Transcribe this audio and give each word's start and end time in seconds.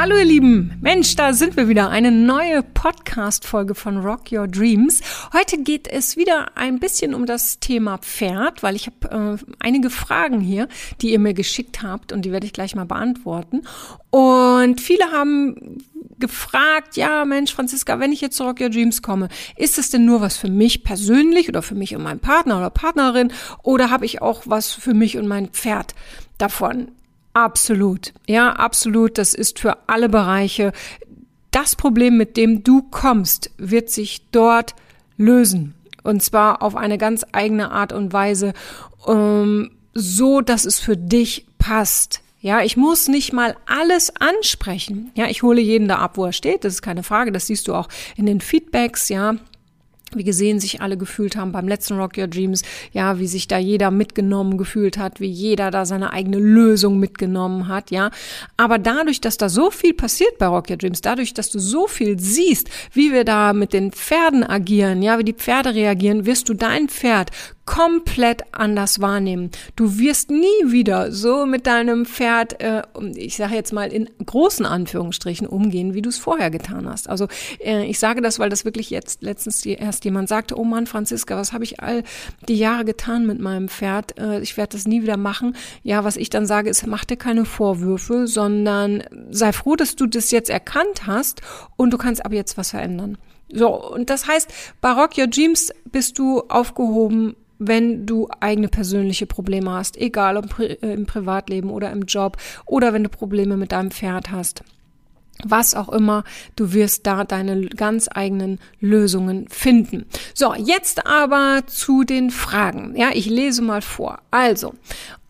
Hallo 0.00 0.16
ihr 0.16 0.24
Lieben, 0.24 0.78
Mensch, 0.80 1.16
da 1.16 1.32
sind 1.32 1.56
wir 1.56 1.66
wieder. 1.66 1.90
Eine 1.90 2.12
neue 2.12 2.62
Podcast-Folge 2.62 3.74
von 3.74 3.96
Rock 3.96 4.30
Your 4.30 4.46
Dreams. 4.46 5.00
Heute 5.32 5.60
geht 5.60 5.88
es 5.88 6.16
wieder 6.16 6.56
ein 6.56 6.78
bisschen 6.78 7.14
um 7.14 7.26
das 7.26 7.58
Thema 7.58 7.98
Pferd, 7.98 8.62
weil 8.62 8.76
ich 8.76 8.86
habe 8.86 9.38
äh, 9.40 9.44
einige 9.58 9.90
Fragen 9.90 10.38
hier, 10.38 10.68
die 11.00 11.10
ihr 11.10 11.18
mir 11.18 11.34
geschickt 11.34 11.82
habt 11.82 12.12
und 12.12 12.24
die 12.24 12.30
werde 12.30 12.46
ich 12.46 12.52
gleich 12.52 12.76
mal 12.76 12.86
beantworten. 12.86 13.62
Und 14.10 14.80
viele 14.80 15.10
haben 15.10 15.82
gefragt, 16.20 16.96
ja 16.96 17.24
Mensch, 17.24 17.52
Franziska, 17.52 17.98
wenn 17.98 18.12
ich 18.12 18.20
jetzt 18.20 18.36
zu 18.36 18.44
Rock 18.44 18.60
Your 18.60 18.70
Dreams 18.70 19.02
komme, 19.02 19.28
ist 19.56 19.78
es 19.78 19.90
denn 19.90 20.04
nur 20.04 20.20
was 20.20 20.36
für 20.36 20.48
mich 20.48 20.84
persönlich 20.84 21.48
oder 21.48 21.60
für 21.60 21.74
mich 21.74 21.96
und 21.96 22.04
meinen 22.04 22.20
Partner 22.20 22.58
oder 22.58 22.70
Partnerin 22.70 23.32
oder 23.64 23.90
habe 23.90 24.06
ich 24.06 24.22
auch 24.22 24.42
was 24.44 24.70
für 24.70 24.94
mich 24.94 25.18
und 25.18 25.26
mein 25.26 25.48
Pferd 25.48 25.96
davon? 26.38 26.92
Absolut. 27.44 28.12
Ja, 28.26 28.52
absolut. 28.52 29.16
Das 29.16 29.32
ist 29.32 29.60
für 29.60 29.88
alle 29.88 30.08
Bereiche. 30.08 30.72
Das 31.52 31.76
Problem, 31.76 32.16
mit 32.16 32.36
dem 32.36 32.64
du 32.64 32.82
kommst, 32.82 33.52
wird 33.58 33.90
sich 33.90 34.22
dort 34.32 34.74
lösen. 35.16 35.74
Und 36.02 36.20
zwar 36.20 36.62
auf 36.62 36.74
eine 36.74 36.98
ganz 36.98 37.24
eigene 37.30 37.70
Art 37.70 37.92
und 37.92 38.12
Weise, 38.12 38.54
ähm, 39.06 39.70
so 39.94 40.40
dass 40.40 40.64
es 40.64 40.80
für 40.80 40.96
dich 40.96 41.46
passt. 41.58 42.22
Ja, 42.40 42.62
ich 42.62 42.76
muss 42.76 43.06
nicht 43.06 43.32
mal 43.32 43.56
alles 43.66 44.12
ansprechen. 44.18 45.12
Ja, 45.14 45.26
ich 45.26 45.44
hole 45.44 45.60
jeden 45.60 45.86
da 45.86 45.98
ab, 45.98 46.16
wo 46.16 46.24
er 46.24 46.32
steht. 46.32 46.64
Das 46.64 46.74
ist 46.74 46.82
keine 46.82 47.04
Frage. 47.04 47.30
Das 47.30 47.46
siehst 47.46 47.68
du 47.68 47.74
auch 47.74 47.88
in 48.16 48.26
den 48.26 48.40
Feedbacks. 48.40 49.08
Ja, 49.08 49.36
wie 50.16 50.24
gesehen 50.24 50.60
sich 50.60 50.80
alle 50.80 50.96
gefühlt 50.96 51.36
haben 51.36 51.52
beim 51.52 51.68
letzten 51.68 51.98
Rock 51.98 52.18
Your 52.18 52.28
Dreams, 52.28 52.62
ja, 52.92 53.18
wie 53.18 53.26
sich 53.26 53.48
da 53.48 53.58
jeder 53.58 53.90
mitgenommen 53.90 54.58
gefühlt 54.58 54.98
hat, 54.98 55.20
wie 55.20 55.26
jeder 55.26 55.70
da 55.70 55.84
seine 55.84 56.12
eigene 56.12 56.38
Lösung 56.38 56.98
mitgenommen 56.98 57.68
hat, 57.68 57.90
ja. 57.90 58.10
Aber 58.56 58.78
dadurch, 58.78 59.20
dass 59.20 59.36
da 59.36 59.48
so 59.48 59.70
viel 59.70 59.94
passiert 59.94 60.38
bei 60.38 60.46
Rock 60.46 60.70
Your 60.70 60.76
Dreams, 60.76 61.00
dadurch, 61.00 61.34
dass 61.34 61.50
du 61.50 61.58
so 61.58 61.86
viel 61.86 62.18
siehst, 62.18 62.68
wie 62.92 63.12
wir 63.12 63.24
da 63.24 63.52
mit 63.52 63.72
den 63.72 63.92
Pferden 63.92 64.44
agieren, 64.44 65.02
ja, 65.02 65.18
wie 65.18 65.24
die 65.24 65.32
Pferde 65.32 65.74
reagieren, 65.74 66.26
wirst 66.26 66.48
du 66.48 66.54
dein 66.54 66.88
Pferd 66.88 67.30
komplett 67.68 68.44
anders 68.52 68.98
wahrnehmen. 68.98 69.50
Du 69.76 69.98
wirst 69.98 70.30
nie 70.30 70.46
wieder 70.64 71.12
so 71.12 71.44
mit 71.44 71.66
deinem 71.66 72.06
Pferd, 72.06 72.62
äh, 72.62 72.80
ich 73.14 73.36
sage 73.36 73.54
jetzt 73.54 73.74
mal 73.74 73.92
in 73.92 74.08
großen 74.24 74.64
Anführungsstrichen, 74.64 75.46
umgehen, 75.46 75.92
wie 75.92 76.00
du 76.00 76.08
es 76.08 76.16
vorher 76.16 76.50
getan 76.50 76.88
hast. 76.88 77.10
Also 77.10 77.28
äh, 77.60 77.84
ich 77.84 77.98
sage 77.98 78.22
das, 78.22 78.38
weil 78.38 78.48
das 78.48 78.64
wirklich 78.64 78.88
jetzt 78.88 79.22
letztens 79.22 79.66
erst 79.66 80.06
jemand 80.06 80.30
sagte, 80.30 80.58
oh 80.58 80.64
Mann, 80.64 80.86
Franziska, 80.86 81.36
was 81.36 81.52
habe 81.52 81.62
ich 81.62 81.78
all 81.80 82.04
die 82.48 82.56
Jahre 82.56 82.86
getan 82.86 83.26
mit 83.26 83.38
meinem 83.38 83.68
Pferd? 83.68 84.18
Äh, 84.18 84.40
ich 84.40 84.56
werde 84.56 84.72
das 84.74 84.86
nie 84.86 85.02
wieder 85.02 85.18
machen. 85.18 85.54
Ja, 85.82 86.04
was 86.04 86.16
ich 86.16 86.30
dann 86.30 86.46
sage, 86.46 86.70
ist, 86.70 86.86
mach 86.86 87.04
dir 87.04 87.18
keine 87.18 87.44
Vorwürfe, 87.44 88.26
sondern 88.26 89.04
sei 89.28 89.52
froh, 89.52 89.76
dass 89.76 89.94
du 89.94 90.06
das 90.06 90.30
jetzt 90.30 90.48
erkannt 90.48 91.06
hast 91.06 91.42
und 91.76 91.90
du 91.92 91.98
kannst 91.98 92.24
ab 92.24 92.32
jetzt 92.32 92.56
was 92.56 92.70
verändern. 92.70 93.18
So, 93.52 93.68
und 93.92 94.08
das 94.08 94.26
heißt, 94.26 94.50
bei 94.80 94.90
Rock 94.92 95.18
Your 95.18 95.26
Dreams 95.26 95.70
bist 95.84 96.18
du 96.18 96.40
aufgehoben 96.48 97.36
wenn 97.58 98.06
du 98.06 98.28
eigene 98.40 98.68
persönliche 98.68 99.26
Probleme 99.26 99.72
hast, 99.72 99.96
egal 99.96 100.36
ob 100.36 100.58
äh, 100.58 100.74
im 100.80 101.06
Privatleben 101.06 101.70
oder 101.70 101.90
im 101.90 102.02
Job 102.02 102.36
oder 102.66 102.92
wenn 102.92 103.04
du 103.04 103.08
Probleme 103.08 103.56
mit 103.56 103.72
deinem 103.72 103.90
Pferd 103.90 104.30
hast. 104.30 104.62
Was 105.44 105.74
auch 105.74 105.88
immer, 105.88 106.24
du 106.56 106.72
wirst 106.72 107.06
da 107.06 107.22
deine 107.22 107.66
ganz 107.68 108.08
eigenen 108.12 108.58
Lösungen 108.80 109.46
finden. 109.48 110.06
So, 110.34 110.52
jetzt 110.54 111.06
aber 111.06 111.62
zu 111.66 112.02
den 112.02 112.30
Fragen. 112.30 112.96
Ja, 112.96 113.10
ich 113.12 113.26
lese 113.26 113.62
mal 113.62 113.80
vor. 113.80 114.18
Also, 114.32 114.74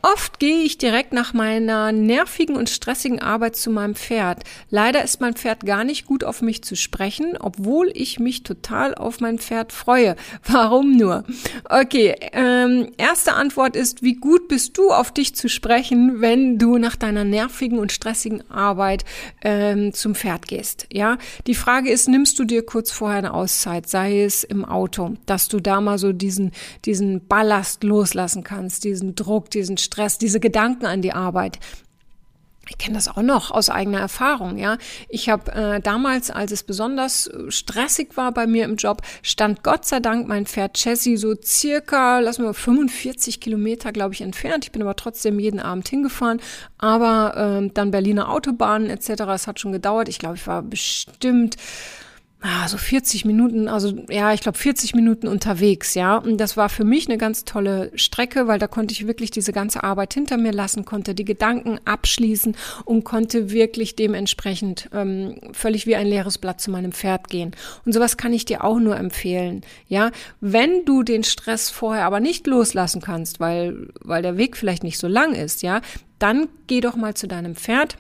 Oft 0.00 0.38
gehe 0.38 0.62
ich 0.62 0.78
direkt 0.78 1.12
nach 1.12 1.34
meiner 1.34 1.90
nervigen 1.90 2.54
und 2.54 2.70
stressigen 2.70 3.20
Arbeit 3.20 3.56
zu 3.56 3.68
meinem 3.68 3.96
Pferd. 3.96 4.44
Leider 4.70 5.02
ist 5.02 5.20
mein 5.20 5.34
Pferd 5.34 5.66
gar 5.66 5.82
nicht 5.82 6.06
gut 6.06 6.22
auf 6.22 6.40
mich 6.40 6.62
zu 6.62 6.76
sprechen, 6.76 7.36
obwohl 7.36 7.90
ich 7.92 8.20
mich 8.20 8.44
total 8.44 8.94
auf 8.94 9.18
mein 9.18 9.40
Pferd 9.40 9.72
freue. 9.72 10.14
Warum 10.46 10.96
nur? 10.96 11.24
Okay, 11.68 12.14
ähm, 12.32 12.92
erste 12.96 13.32
Antwort 13.32 13.74
ist, 13.74 14.00
wie 14.04 14.14
gut 14.14 14.46
bist 14.46 14.78
du 14.78 14.92
auf 14.92 15.10
dich 15.10 15.34
zu 15.34 15.48
sprechen, 15.48 16.20
wenn 16.20 16.58
du 16.58 16.78
nach 16.78 16.94
deiner 16.94 17.24
nervigen 17.24 17.80
und 17.80 17.90
stressigen 17.90 18.48
Arbeit 18.48 19.04
ähm, 19.42 19.92
zum 19.94 20.14
Pferd 20.14 20.46
gehst? 20.46 20.86
Ja, 20.92 21.18
die 21.48 21.56
Frage 21.56 21.90
ist, 21.90 22.08
nimmst 22.08 22.38
du 22.38 22.44
dir 22.44 22.64
kurz 22.64 22.92
vorher 22.92 23.18
eine 23.18 23.34
Auszeit, 23.34 23.88
sei 23.88 24.22
es 24.22 24.44
im 24.44 24.64
Auto, 24.64 25.14
dass 25.26 25.48
du 25.48 25.58
da 25.58 25.80
mal 25.80 25.98
so 25.98 26.12
diesen, 26.12 26.52
diesen 26.84 27.26
Ballast 27.26 27.82
loslassen 27.82 28.44
kannst, 28.44 28.84
diesen 28.84 29.16
Druck, 29.16 29.50
diesen 29.50 29.76
Stress, 29.88 30.18
diese 30.18 30.40
Gedanken 30.40 30.86
an 30.86 31.02
die 31.02 31.12
Arbeit. 31.12 31.58
Ich 32.70 32.76
kenne 32.76 32.96
das 32.96 33.08
auch 33.08 33.22
noch 33.22 33.50
aus 33.50 33.70
eigener 33.70 34.00
Erfahrung, 34.00 34.58
ja. 34.58 34.76
Ich 35.08 35.30
habe 35.30 35.50
äh, 35.52 35.80
damals, 35.80 36.30
als 36.30 36.52
es 36.52 36.62
besonders 36.62 37.26
äh, 37.26 37.50
stressig 37.50 38.16
war 38.16 38.32
bei 38.32 38.46
mir 38.46 38.66
im 38.66 38.76
Job, 38.76 39.00
stand 39.22 39.62
Gott 39.62 39.86
sei 39.86 40.00
Dank 40.00 40.28
mein 40.28 40.44
Pferd 40.44 40.74
Chessie 40.74 41.16
so 41.16 41.34
circa, 41.42 42.18
lassen 42.18 42.44
wir 42.44 42.52
45 42.52 43.40
Kilometer, 43.40 43.90
glaube 43.90 44.12
ich, 44.12 44.20
entfernt. 44.20 44.66
Ich 44.66 44.72
bin 44.72 44.82
aber 44.82 44.96
trotzdem 44.96 45.38
jeden 45.38 45.60
Abend 45.60 45.88
hingefahren. 45.88 46.40
Aber 46.76 47.62
äh, 47.62 47.70
dann 47.72 47.90
Berliner 47.90 48.28
Autobahnen 48.28 48.90
etc. 48.90 49.22
Es 49.34 49.46
hat 49.46 49.58
schon 49.60 49.72
gedauert. 49.72 50.10
Ich 50.10 50.18
glaube, 50.18 50.36
ich 50.36 50.46
war 50.46 50.62
bestimmt 50.62 51.56
ah, 52.40 52.68
so 52.68 52.78
40 52.78 53.24
Minuten, 53.24 53.66
also 53.68 53.92
ja, 54.08 54.32
ich 54.32 54.40
glaube 54.40 54.56
40 54.56 54.94
Minuten 54.94 55.26
unterwegs, 55.26 55.94
ja. 55.94 56.16
Und 56.16 56.38
das 56.38 56.56
war 56.56 56.68
für 56.68 56.84
mich 56.84 57.08
eine 57.08 57.18
ganz 57.18 57.44
tolle 57.44 57.90
Strecke, 57.94 58.46
weil 58.46 58.58
da 58.58 58.68
konnte 58.68 58.92
ich 58.92 59.06
wirklich 59.06 59.30
diese 59.30 59.52
ganze 59.52 59.82
Arbeit 59.82 60.14
hinter 60.14 60.36
mir 60.36 60.52
lassen, 60.52 60.84
konnte 60.84 61.14
die 61.14 61.24
Gedanken 61.24 61.80
abschließen 61.84 62.56
und 62.84 63.04
konnte 63.04 63.50
wirklich 63.50 63.96
dementsprechend 63.96 64.88
ähm, 64.92 65.36
völlig 65.52 65.86
wie 65.86 65.96
ein 65.96 66.06
leeres 66.06 66.38
Blatt 66.38 66.60
zu 66.60 66.70
meinem 66.70 66.92
Pferd 66.92 67.28
gehen. 67.28 67.52
Und 67.84 67.92
sowas 67.92 68.16
kann 68.16 68.32
ich 68.32 68.44
dir 68.44 68.62
auch 68.62 68.78
nur 68.78 68.96
empfehlen, 68.96 69.62
ja. 69.88 70.10
Wenn 70.40 70.84
du 70.84 71.02
den 71.02 71.24
Stress 71.24 71.70
vorher 71.70 72.04
aber 72.04 72.20
nicht 72.20 72.46
loslassen 72.46 73.00
kannst, 73.00 73.40
weil, 73.40 73.88
weil 74.00 74.22
der 74.22 74.36
Weg 74.36 74.56
vielleicht 74.56 74.84
nicht 74.84 74.98
so 74.98 75.08
lang 75.08 75.34
ist, 75.34 75.62
ja, 75.62 75.80
dann 76.20 76.48
geh 76.66 76.80
doch 76.80 76.96
mal 76.96 77.14
zu 77.14 77.26
deinem 77.26 77.56
Pferd 77.56 77.96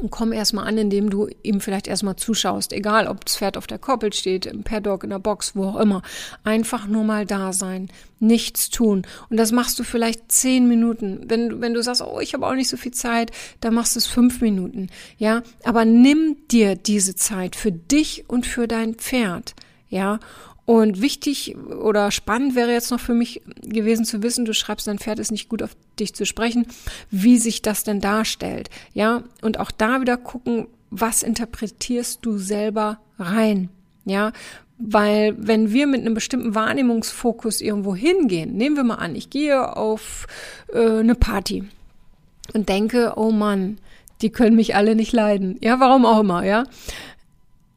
und 0.00 0.10
komm 0.10 0.32
erstmal 0.32 0.66
an, 0.66 0.78
indem 0.78 1.10
du 1.10 1.28
ihm 1.42 1.60
vielleicht 1.60 1.86
erstmal 1.86 2.16
zuschaust, 2.16 2.72
egal 2.72 3.06
ob 3.06 3.24
das 3.24 3.36
Pferd 3.36 3.56
auf 3.56 3.66
der 3.66 3.78
Koppel 3.78 4.12
steht, 4.12 4.46
im 4.46 4.62
Paddock, 4.62 5.04
in 5.04 5.10
der 5.10 5.18
Box, 5.18 5.54
wo 5.54 5.64
auch 5.64 5.80
immer. 5.80 6.02
Einfach 6.44 6.86
nur 6.86 7.04
mal 7.04 7.26
da 7.26 7.52
sein, 7.52 7.88
nichts 8.18 8.70
tun. 8.70 9.06
Und 9.28 9.36
das 9.36 9.52
machst 9.52 9.78
du 9.78 9.84
vielleicht 9.84 10.30
zehn 10.32 10.68
Minuten. 10.68 11.22
Wenn, 11.26 11.60
wenn 11.60 11.74
du 11.74 11.82
sagst, 11.82 12.02
oh, 12.02 12.20
ich 12.20 12.34
habe 12.34 12.46
auch 12.46 12.54
nicht 12.54 12.68
so 12.68 12.76
viel 12.76 12.92
Zeit, 12.92 13.30
dann 13.60 13.74
machst 13.74 13.94
du 13.96 13.98
es 13.98 14.06
fünf 14.06 14.40
Minuten. 14.40 14.88
Ja, 15.18 15.42
aber 15.64 15.84
nimm 15.84 16.36
dir 16.50 16.76
diese 16.76 17.14
Zeit 17.14 17.56
für 17.56 17.72
dich 17.72 18.24
und 18.28 18.46
für 18.46 18.68
dein 18.68 18.94
Pferd. 18.94 19.54
Ja, 19.88 20.20
und 20.70 21.02
wichtig 21.02 21.56
oder 21.56 22.12
spannend 22.12 22.54
wäre 22.54 22.70
jetzt 22.70 22.92
noch 22.92 23.00
für 23.00 23.12
mich 23.12 23.42
gewesen 23.60 24.04
zu 24.04 24.22
wissen, 24.22 24.44
du 24.44 24.54
schreibst, 24.54 24.86
dein 24.86 25.00
Pferd 25.00 25.18
ist 25.18 25.32
nicht 25.32 25.48
gut 25.48 25.64
auf 25.64 25.76
dich 25.98 26.14
zu 26.14 26.24
sprechen, 26.24 26.64
wie 27.10 27.38
sich 27.38 27.60
das 27.60 27.82
denn 27.82 28.00
darstellt. 28.00 28.70
Ja, 28.94 29.24
und 29.42 29.58
auch 29.58 29.72
da 29.72 30.00
wieder 30.00 30.16
gucken, 30.16 30.68
was 30.90 31.24
interpretierst 31.24 32.20
du 32.22 32.38
selber 32.38 33.00
rein. 33.18 33.68
Ja, 34.04 34.30
weil 34.78 35.34
wenn 35.38 35.72
wir 35.72 35.88
mit 35.88 36.02
einem 36.02 36.14
bestimmten 36.14 36.54
Wahrnehmungsfokus 36.54 37.62
irgendwo 37.62 37.96
hingehen, 37.96 38.56
nehmen 38.56 38.76
wir 38.76 38.84
mal 38.84 38.94
an, 38.94 39.16
ich 39.16 39.28
gehe 39.28 39.76
auf 39.76 40.28
äh, 40.72 41.00
eine 41.00 41.16
Party 41.16 41.64
und 42.54 42.68
denke, 42.68 43.14
oh 43.16 43.32
Mann, 43.32 43.78
die 44.22 44.30
können 44.30 44.54
mich 44.54 44.76
alle 44.76 44.94
nicht 44.94 45.12
leiden. 45.12 45.58
Ja, 45.60 45.80
warum 45.80 46.06
auch 46.06 46.20
immer, 46.20 46.44
ja. 46.44 46.62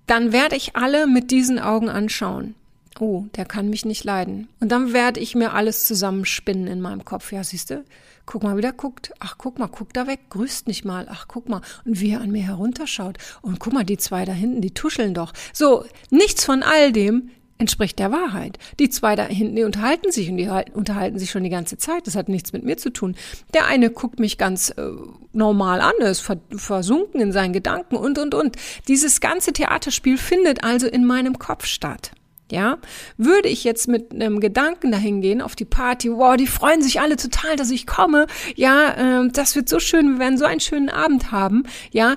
Dann 0.06 0.32
werde 0.32 0.56
ich 0.56 0.76
alle 0.76 1.08
mit 1.08 1.32
diesen 1.32 1.58
Augen 1.58 1.90
anschauen 1.90 2.54
oh, 3.00 3.26
der 3.36 3.46
kann 3.46 3.70
mich 3.70 3.86
nicht 3.86 4.04
leiden. 4.04 4.48
Und 4.60 4.72
dann 4.72 4.94
werde 4.94 5.20
ich 5.20 5.36
mir 5.36 5.54
alles 5.54 5.86
zusammenspinnen 5.88 6.68
in 6.68 6.82
meinem 6.82 7.06
Kopf. 7.06 7.32
Ja, 7.32 7.44
siehst 7.44 7.70
du, 7.70 7.84
guck 8.26 8.44
mal, 8.44 8.58
wie 8.58 8.62
der 8.62 8.74
guckt. 8.74 9.14
Ach, 9.20 9.36
guck 9.38 9.60
mal, 9.60 9.68
guck 9.68 9.94
da 9.94 10.08
weg, 10.08 10.30
grüßt 10.30 10.68
nicht 10.68 10.86
mal. 10.86 11.08
Ach, 11.10 11.28
guck 11.28 11.50
mal. 11.50 11.62
Und 11.86 12.00
wie 12.00 12.12
er 12.12 12.22
an 12.22 12.32
mir 12.32 12.44
herunterschaut. 12.44 13.18
Und 13.42 13.60
guck 13.60 13.74
mal, 13.74 13.84
die 13.84 13.98
zwei 13.98 14.26
da 14.26 14.34
hinten, 14.34 14.62
die 14.62 14.74
tuscheln 14.74 15.14
doch. 15.14 15.34
So, 15.54 15.86
nichts 16.10 16.46
von 16.46 16.64
all 16.64 16.92
dem 16.92 17.30
entspricht 17.58 18.00
der 18.00 18.12
Wahrheit. 18.12 18.58
Die 18.80 18.90
zwei 18.90 19.16
da 19.16 19.26
hinten, 19.26 19.56
die 19.56 19.64
unterhalten 19.64 20.12
sich 20.12 20.30
und 20.30 20.38
die 20.38 20.50
unterhalten 20.74 21.20
sich 21.20 21.32
schon 21.32 21.44
die 21.44 21.50
ganze 21.50 21.78
Zeit. 21.78 22.08
Das 22.08 22.16
hat 22.16 22.28
nichts 22.28 22.52
mit 22.52 22.64
mir 22.64 22.78
zu 22.78 22.90
tun. 22.90 23.16
Der 23.54 23.68
eine 23.68 23.90
guckt 23.90 24.20
mich 24.20 24.38
ganz 24.38 24.70
äh, 24.72 24.90
normal 25.32 25.80
an, 25.80 25.94
ist 26.02 26.28
versunken 26.56 27.22
in 27.22 27.32
seinen 27.32 27.54
Gedanken 27.54 27.96
und, 27.96 28.18
und, 28.18 28.36
und. 28.36 28.58
Dieses 28.88 29.22
ganze 29.22 29.54
Theaterspiel 29.54 30.18
findet 30.18 30.64
also 30.64 30.88
in 30.88 31.06
meinem 31.06 31.40
Kopf 31.40 31.66
statt. 31.66 32.12
Ja, 32.52 32.78
würde 33.18 33.48
ich 33.48 33.64
jetzt 33.64 33.88
mit 33.88 34.14
einem 34.14 34.40
Gedanken 34.40 34.92
dahin 34.92 35.22
gehen 35.22 35.42
auf 35.42 35.56
die 35.56 35.66
Party, 35.66 36.12
wow, 36.12 36.36
die 36.36 36.46
freuen 36.46 36.84
sich 36.84 37.00
alle 37.00 37.16
total, 37.16 37.56
dass 37.56 37.72
ich 37.72 37.88
komme, 37.88 38.28
ja, 38.56 39.22
äh, 39.24 39.30
das 39.32 39.56
wird 39.56 39.70
so 39.70 39.80
schön, 39.80 40.14
wir 40.14 40.20
werden 40.20 40.38
so 40.38 40.46
einen 40.46 40.60
schönen 40.60 40.90
Abend 40.90 41.32
haben, 41.32 41.64
ja, 41.92 42.16